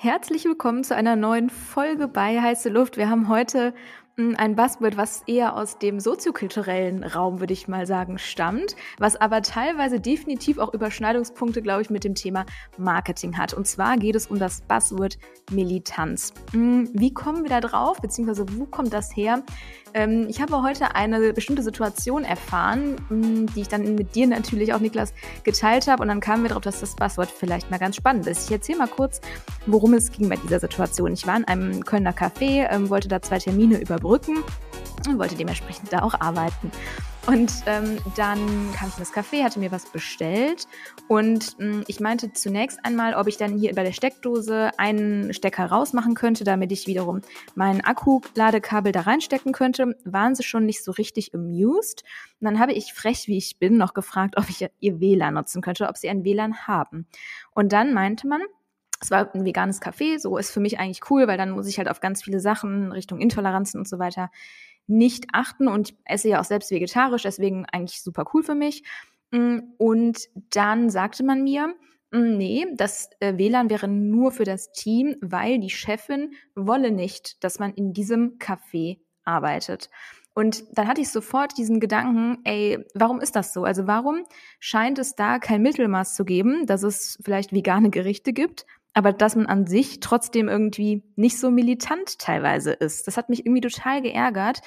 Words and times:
Herzlich 0.00 0.44
willkommen 0.44 0.84
zu 0.84 0.94
einer 0.94 1.16
neuen 1.16 1.50
Folge 1.50 2.06
bei 2.06 2.40
Heiße 2.40 2.68
Luft. 2.68 2.98
Wir 2.98 3.10
haben 3.10 3.28
heute 3.28 3.74
ein 4.18 4.56
Buzzword, 4.56 4.96
was 4.96 5.22
eher 5.28 5.56
aus 5.56 5.78
dem 5.78 6.00
soziokulturellen 6.00 7.04
Raum, 7.04 7.38
würde 7.38 7.52
ich 7.52 7.68
mal 7.68 7.86
sagen, 7.86 8.18
stammt, 8.18 8.74
was 8.98 9.14
aber 9.14 9.42
teilweise 9.42 10.00
definitiv 10.00 10.58
auch 10.58 10.74
Überschneidungspunkte, 10.74 11.62
glaube 11.62 11.82
ich, 11.82 11.90
mit 11.90 12.02
dem 12.02 12.16
Thema 12.16 12.44
Marketing 12.78 13.38
hat. 13.38 13.54
Und 13.54 13.68
zwar 13.68 13.96
geht 13.96 14.16
es 14.16 14.26
um 14.26 14.40
das 14.40 14.62
Buzzword 14.62 15.18
Militanz. 15.52 16.34
Hm, 16.50 16.90
wie 16.94 17.14
kommen 17.14 17.44
wir 17.44 17.50
da 17.50 17.60
drauf, 17.60 18.00
beziehungsweise 18.00 18.44
wo 18.58 18.66
kommt 18.66 18.92
das 18.92 19.16
her? 19.16 19.44
Ähm, 19.94 20.26
ich 20.28 20.40
habe 20.40 20.62
heute 20.62 20.96
eine 20.96 21.32
bestimmte 21.32 21.62
Situation 21.62 22.24
erfahren, 22.24 22.96
hm, 23.08 23.46
die 23.54 23.60
ich 23.60 23.68
dann 23.68 23.94
mit 23.94 24.16
dir 24.16 24.26
natürlich 24.26 24.74
auch, 24.74 24.80
Niklas, 24.80 25.14
geteilt 25.44 25.86
habe. 25.86 26.02
Und 26.02 26.08
dann 26.08 26.20
kamen 26.20 26.42
wir 26.42 26.48
darauf, 26.48 26.64
dass 26.64 26.80
das 26.80 26.96
Buzzword 26.96 27.30
vielleicht 27.30 27.70
mal 27.70 27.78
ganz 27.78 27.94
spannend 27.94 28.26
ist. 28.26 28.46
Ich 28.46 28.52
erzähle 28.52 28.78
mal 28.78 28.88
kurz, 28.88 29.20
worum 29.66 29.94
es 29.94 30.10
ging 30.10 30.28
bei 30.28 30.36
dieser 30.36 30.58
Situation. 30.58 31.12
Ich 31.12 31.26
war 31.26 31.36
in 31.36 31.44
einem 31.44 31.84
Kölner 31.84 32.12
Café, 32.12 32.68
ähm, 32.70 32.90
wollte 32.90 33.06
da 33.06 33.22
zwei 33.22 33.38
Termine 33.38 33.80
überbrücken 33.80 34.07
und 34.16 35.18
wollte 35.18 35.36
dementsprechend 35.36 35.92
da 35.92 36.02
auch 36.02 36.14
arbeiten. 36.20 36.70
Und 37.26 37.52
ähm, 37.66 37.98
dann 38.16 38.72
kam 38.72 38.88
ich 38.88 38.96
in 38.96 39.00
das 39.00 39.12
Café, 39.12 39.44
hatte 39.44 39.58
mir 39.58 39.70
was 39.70 39.84
bestellt 39.84 40.66
und 41.08 41.56
ähm, 41.60 41.84
ich 41.86 42.00
meinte 42.00 42.32
zunächst 42.32 42.82
einmal, 42.86 43.12
ob 43.12 43.26
ich 43.26 43.36
dann 43.36 43.52
hier 43.52 43.74
bei 43.74 43.84
der 43.84 43.92
Steckdose 43.92 44.70
einen 44.78 45.34
Stecker 45.34 45.66
rausmachen 45.66 46.14
könnte, 46.14 46.44
damit 46.44 46.72
ich 46.72 46.86
wiederum 46.86 47.20
mein 47.54 47.82
Akku-Ladekabel 47.84 48.92
da 48.92 49.02
reinstecken 49.02 49.52
könnte. 49.52 49.94
Waren 50.06 50.36
sie 50.36 50.42
schon 50.42 50.64
nicht 50.64 50.82
so 50.82 50.90
richtig 50.92 51.34
amused. 51.34 52.02
Und 52.40 52.46
dann 52.46 52.58
habe 52.58 52.72
ich 52.72 52.94
frech, 52.94 53.26
wie 53.26 53.36
ich 53.36 53.58
bin, 53.58 53.76
noch 53.76 53.92
gefragt, 53.92 54.38
ob 54.38 54.48
ich 54.48 54.66
ihr 54.80 54.98
WLAN 54.98 55.34
nutzen 55.34 55.60
könnte, 55.60 55.86
ob 55.86 55.98
sie 55.98 56.08
ein 56.08 56.24
WLAN 56.24 56.66
haben. 56.66 57.06
Und 57.52 57.72
dann 57.72 57.92
meinte 57.92 58.26
man, 58.26 58.40
es 59.00 59.10
war 59.10 59.32
ein 59.34 59.44
veganes 59.44 59.80
Café, 59.80 60.18
so 60.18 60.36
ist 60.38 60.50
für 60.50 60.60
mich 60.60 60.78
eigentlich 60.78 61.10
cool, 61.10 61.26
weil 61.26 61.38
dann 61.38 61.50
muss 61.50 61.68
ich 61.68 61.78
halt 61.78 61.88
auf 61.88 62.00
ganz 62.00 62.22
viele 62.22 62.40
Sachen 62.40 62.92
Richtung 62.92 63.20
Intoleranzen 63.20 63.78
und 63.78 63.88
so 63.88 63.98
weiter 63.98 64.30
nicht 64.88 65.26
achten 65.32 65.68
und 65.68 65.94
esse 66.04 66.28
ja 66.30 66.40
auch 66.40 66.44
selbst 66.44 66.70
vegetarisch, 66.70 67.22
deswegen 67.22 67.66
eigentlich 67.66 68.02
super 68.02 68.24
cool 68.32 68.42
für 68.42 68.54
mich. 68.54 68.82
Mm, 69.30 69.58
und 69.76 70.18
dann 70.50 70.90
sagte 70.90 71.22
man 71.22 71.44
mir, 71.44 71.74
mm, 72.10 72.36
nee, 72.36 72.66
das 72.74 73.10
äh, 73.20 73.36
WLAN 73.36 73.70
wäre 73.70 73.86
nur 73.86 74.32
für 74.32 74.44
das 74.44 74.72
Team, 74.72 75.16
weil 75.20 75.58
die 75.60 75.70
Chefin 75.70 76.32
wolle 76.54 76.90
nicht, 76.90 77.44
dass 77.44 77.58
man 77.58 77.74
in 77.74 77.92
diesem 77.92 78.38
Café 78.38 78.98
arbeitet. 79.24 79.90
Und 80.34 80.64
dann 80.78 80.86
hatte 80.86 81.00
ich 81.00 81.10
sofort 81.10 81.58
diesen 81.58 81.80
Gedanken, 81.80 82.38
ey, 82.44 82.86
warum 82.94 83.20
ist 83.20 83.34
das 83.34 83.52
so? 83.52 83.64
Also 83.64 83.88
warum 83.88 84.22
scheint 84.60 84.98
es 85.00 85.16
da 85.16 85.38
kein 85.40 85.62
Mittelmaß 85.62 86.14
zu 86.14 86.24
geben, 86.24 86.64
dass 86.64 86.84
es 86.84 87.18
vielleicht 87.24 87.52
vegane 87.52 87.90
Gerichte 87.90 88.32
gibt, 88.32 88.64
aber 88.98 89.12
dass 89.12 89.36
man 89.36 89.46
an 89.46 89.64
sich 89.68 90.00
trotzdem 90.00 90.48
irgendwie 90.48 91.04
nicht 91.14 91.38
so 91.38 91.52
militant 91.52 92.18
teilweise 92.18 92.72
ist. 92.72 93.06
Das 93.06 93.16
hat 93.16 93.28
mich 93.28 93.46
irgendwie 93.46 93.60
total 93.60 94.02
geärgert, 94.02 94.60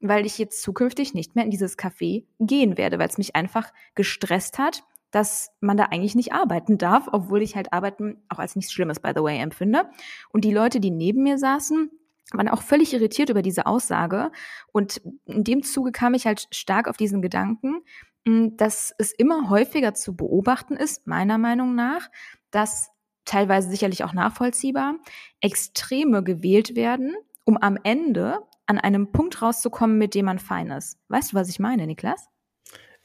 weil 0.00 0.26
ich 0.26 0.38
jetzt 0.38 0.60
zukünftig 0.60 1.14
nicht 1.14 1.36
mehr 1.36 1.44
in 1.44 1.52
dieses 1.52 1.78
Café 1.78 2.24
gehen 2.40 2.76
werde, 2.78 2.98
weil 2.98 3.08
es 3.08 3.16
mich 3.16 3.36
einfach 3.36 3.72
gestresst 3.94 4.58
hat, 4.58 4.82
dass 5.12 5.52
man 5.60 5.76
da 5.76 5.84
eigentlich 5.84 6.16
nicht 6.16 6.32
arbeiten 6.32 6.78
darf, 6.78 7.06
obwohl 7.12 7.42
ich 7.42 7.54
halt 7.54 7.72
Arbeiten 7.72 8.24
auch 8.28 8.40
als 8.40 8.56
nichts 8.56 8.72
Schlimmes, 8.72 8.98
by 8.98 9.12
the 9.14 9.22
way, 9.22 9.38
empfinde. 9.38 9.88
Und 10.32 10.44
die 10.44 10.52
Leute, 10.52 10.80
die 10.80 10.90
neben 10.90 11.22
mir 11.22 11.38
saßen, 11.38 11.88
waren 12.32 12.48
auch 12.48 12.62
völlig 12.62 12.92
irritiert 12.92 13.30
über 13.30 13.40
diese 13.40 13.66
Aussage. 13.66 14.32
Und 14.72 15.00
in 15.26 15.44
dem 15.44 15.62
Zuge 15.62 15.92
kam 15.92 16.14
ich 16.14 16.26
halt 16.26 16.48
stark 16.50 16.88
auf 16.88 16.96
diesen 16.96 17.22
Gedanken, 17.22 17.82
dass 18.24 18.92
es 18.98 19.12
immer 19.12 19.48
häufiger 19.48 19.94
zu 19.94 20.16
beobachten 20.16 20.74
ist, 20.74 21.06
meiner 21.06 21.38
Meinung 21.38 21.76
nach, 21.76 22.10
dass 22.50 22.90
teilweise 23.26 23.68
sicherlich 23.68 24.04
auch 24.04 24.14
nachvollziehbar, 24.14 24.94
Extreme 25.40 26.22
gewählt 26.22 26.74
werden, 26.74 27.14
um 27.44 27.58
am 27.58 27.78
Ende 27.82 28.38
an 28.66 28.78
einem 28.78 29.12
Punkt 29.12 29.42
rauszukommen, 29.42 29.98
mit 29.98 30.14
dem 30.14 30.24
man 30.24 30.38
fein 30.38 30.70
ist. 30.70 30.98
Weißt 31.08 31.32
du, 31.32 31.36
was 31.36 31.48
ich 31.48 31.58
meine, 31.58 31.86
Niklas? 31.86 32.28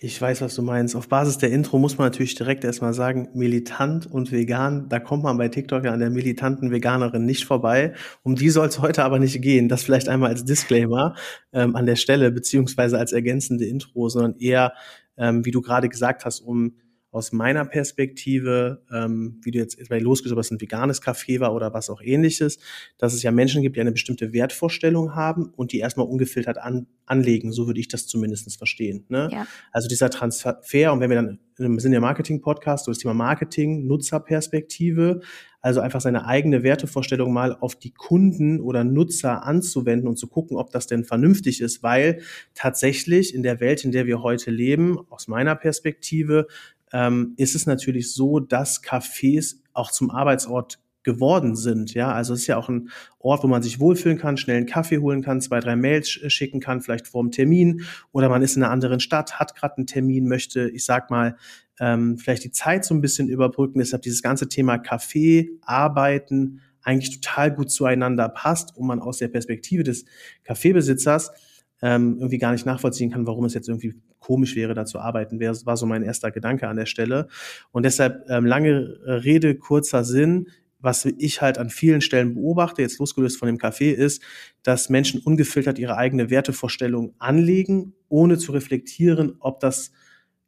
Ich 0.04 0.20
weiß, 0.20 0.42
was 0.42 0.56
du 0.56 0.64
meinst. 0.64 0.96
Auf 0.96 1.10
Basis 1.10 1.38
der 1.38 1.52
Intro 1.52 1.78
muss 1.78 2.00
man 2.00 2.08
natürlich 2.08 2.34
direkt 2.34 2.64
erstmal 2.64 2.96
sagen, 2.96 3.30
militant 3.36 4.08
und 4.08 4.32
vegan, 4.32 4.90
da 4.90 5.00
kommt 5.00 5.22
man 5.22 5.38
bei 5.38 5.48
TikTok 5.48 5.86
ja 5.86 5.94
an 5.94 6.00
der 6.00 6.10
militanten 6.10 6.72
Veganerin 6.72 7.24
nicht 7.24 7.46
vorbei. 7.46 7.94
Um 8.24 8.36
die 8.36 8.50
soll 8.50 8.68
es 8.68 8.80
heute 8.80 9.04
aber 9.04 9.20
nicht 9.20 9.40
gehen. 9.44 9.70
Das 9.70 9.84
vielleicht 9.84 10.10
einmal 10.10 10.32
als 10.32 10.44
Disclaimer 10.44 11.16
ähm, 11.54 11.76
an 11.76 11.86
der 11.86 11.98
Stelle, 11.98 12.32
beziehungsweise 12.32 12.98
als 12.98 13.12
ergänzende 13.12 13.66
Intro, 13.66 14.10
sondern 14.10 14.38
eher, 14.40 14.74
ähm, 15.18 15.46
wie 15.46 15.52
du 15.52 15.62
gerade 15.62 15.88
gesagt 15.88 16.26
hast, 16.26 16.40
um 16.40 16.78
aus 17.12 17.34
meiner 17.34 17.66
Perspektive, 17.66 18.84
ähm, 18.92 19.40
wie 19.44 19.52
du 19.52 19.60
jetzt 19.60 19.78
bei 19.90 20.00
losgesucht 20.00 20.40
hast, 20.40 20.52
ein 20.52 20.62
veganes 20.62 21.02
Café 21.02 21.42
war 21.42 21.54
oder 21.54 21.74
was 21.74 21.90
auch 21.90 22.02
ähnliches, 22.02 22.58
dass 22.98 23.14
es 23.14 23.22
ja 23.22 23.32
Menschen 23.32 23.62
gibt, 23.62 23.76
die 23.76 23.82
eine 23.82 23.92
bestimmte 23.92 24.32
Wertvorstellung 24.32 25.14
haben 25.14 25.52
und 25.56 25.74
die 25.74 25.80
erstmal 25.80 26.08
ungefiltert 26.08 26.58
an, 26.58 26.88
anlegen. 27.06 27.52
So 27.52 27.68
würde 27.68 27.82
ich 27.82 27.90
das 27.90 28.08
zumindest 28.08 28.58
verstehen. 28.58 29.06
Ne? 29.10 29.30
Ja. 29.32 29.46
Also 29.74 29.90
dieser 29.90 30.10
Transfer, 30.10 30.94
und 30.94 31.02
wenn 31.02 31.10
wir 31.10 31.16
dann, 31.16 31.40
wir 31.58 31.80
sind 31.82 31.92
ja 31.92 32.00
Marketing-Podcast, 32.00 32.86
so 32.86 32.92
das 32.92 33.00
Thema 33.00 33.14
Marketing, 33.14 33.86
Nutzerperspektive, 33.88 35.20
also 35.60 35.80
einfach 35.80 36.02
seine 36.02 36.26
eigene 36.26 36.64
Wertevorstellung 36.64 37.32
mal 37.34 37.56
auf 37.56 37.76
die 37.76 37.92
Kunden 37.92 38.60
oder 38.62 38.84
Nutzer 38.84 39.44
anzuwenden 39.44 40.08
und 40.08 40.18
zu 40.18 40.28
gucken, 40.28 40.58
ob 40.58 40.72
das 40.72 40.88
denn 40.88 41.04
vernünftig 41.04 41.62
ist, 41.62 41.84
weil 41.84 42.22
tatsächlich 42.56 43.36
in 43.36 43.44
der 43.44 43.60
Welt, 43.60 43.84
in 43.84 43.92
der 43.92 44.08
wir 44.08 44.24
heute 44.24 44.50
leben, 44.50 44.98
aus 45.10 45.28
meiner 45.28 45.56
Perspektive, 45.56 46.48
ähm, 46.94 47.34
ist 47.38 47.56
es 47.56 47.66
natürlich 47.66 48.14
so, 48.14 48.40
dass 48.40 48.84
Cafés 48.84 49.58
auch 49.74 49.92
zum 49.92 50.12
Arbeitsort 50.12 50.80
geworden 51.04 51.56
sind. 51.56 51.94
Ja, 51.94 52.12
also 52.12 52.34
es 52.34 52.42
ist 52.42 52.48
ja 52.48 52.58
auch 52.58 52.70
ein 52.70 52.90
Ort, 53.20 53.44
wo 53.44 53.48
man 53.48 53.64
sich 53.64 53.80
wohlfühlen 53.80 54.18
kann, 54.18 54.38
schnell 54.38 54.58
einen 54.58 54.66
Kaffee 54.68 55.00
holen 55.00 55.24
kann, 55.24 55.42
zwei, 55.42 55.60
drei 55.60 55.76
Mails 55.76 56.10
schicken 56.10 56.60
kann, 56.60 56.82
vielleicht 56.82 57.08
vor 57.08 57.24
dem 57.24 57.32
Termin 57.32 57.86
oder 58.12 58.30
man 58.30 58.42
ist 58.42 58.56
in 58.56 58.64
einer 58.64 58.72
anderen 58.72 59.00
Stadt, 59.00 59.40
hat 59.40 59.56
gerade 59.56 59.78
einen 59.78 59.88
Termin, 59.88 60.28
möchte, 60.28 60.70
ich 60.70 60.86
sag 60.86 61.10
mal, 61.10 61.38
ähm, 61.80 62.18
vielleicht 62.18 62.44
die 62.44 62.52
Zeit 62.52 62.86
so 62.86 62.94
ein 62.94 63.02
bisschen 63.02 63.28
überbrücken. 63.28 63.80
Deshalb 63.80 64.04
dieses 64.04 64.22
ganze 64.22 64.48
Thema 64.48 64.78
Kaffee, 64.78 65.50
Arbeiten 65.62 66.62
eigentlich 66.84 67.20
total 67.20 67.52
gut 67.54 67.72
zueinander 67.72 68.30
passt 68.30 68.76
und 68.78 68.88
man 68.88 69.00
aus 69.00 69.18
der 69.18 69.28
Perspektive 69.28 69.84
des 69.84 70.06
Kaffeebesitzers 70.44 71.32
ähm, 71.82 72.18
irgendwie 72.18 72.38
gar 72.38 72.52
nicht 72.52 72.66
nachvollziehen 72.66 73.12
kann, 73.12 73.26
warum 73.28 73.46
es 73.46 73.54
jetzt 73.54 73.68
irgendwie 73.68 73.96
komisch 74.20 74.56
wäre, 74.56 74.74
da 74.74 74.86
zu 74.86 75.00
arbeiten. 75.00 75.40
Wäre, 75.40 75.56
war 75.66 75.78
so 75.78 75.86
mein 75.86 76.04
erster 76.04 76.32
Gedanke 76.32 76.68
an 76.68 76.78
der 76.78 76.86
Stelle. 76.86 77.28
Und 77.72 77.84
deshalb 77.84 78.30
ähm, 78.30 78.46
lange 78.46 79.00
Rede, 79.06 79.56
kurzer 79.56 80.04
Sinn. 80.04 80.48
Was 80.84 81.06
ich 81.06 81.44
halt 81.44 81.60
an 81.60 81.70
vielen 81.70 82.02
Stellen 82.02 82.34
beobachte, 82.34 82.82
jetzt 82.82 82.98
losgelöst 82.98 83.38
von 83.38 83.46
dem 83.46 83.60
Café, 83.60 83.92
ist, 83.92 84.24
dass 84.64 84.90
Menschen 84.90 85.22
ungefiltert 85.22 85.78
ihre 85.78 85.96
eigene 85.96 86.32
Wertevorstellung 86.32 87.14
anlegen, 87.20 87.94
ohne 88.10 88.40
zu 88.40 88.52
reflektieren, 88.52 89.36
ob 89.40 89.60
das 89.60 89.92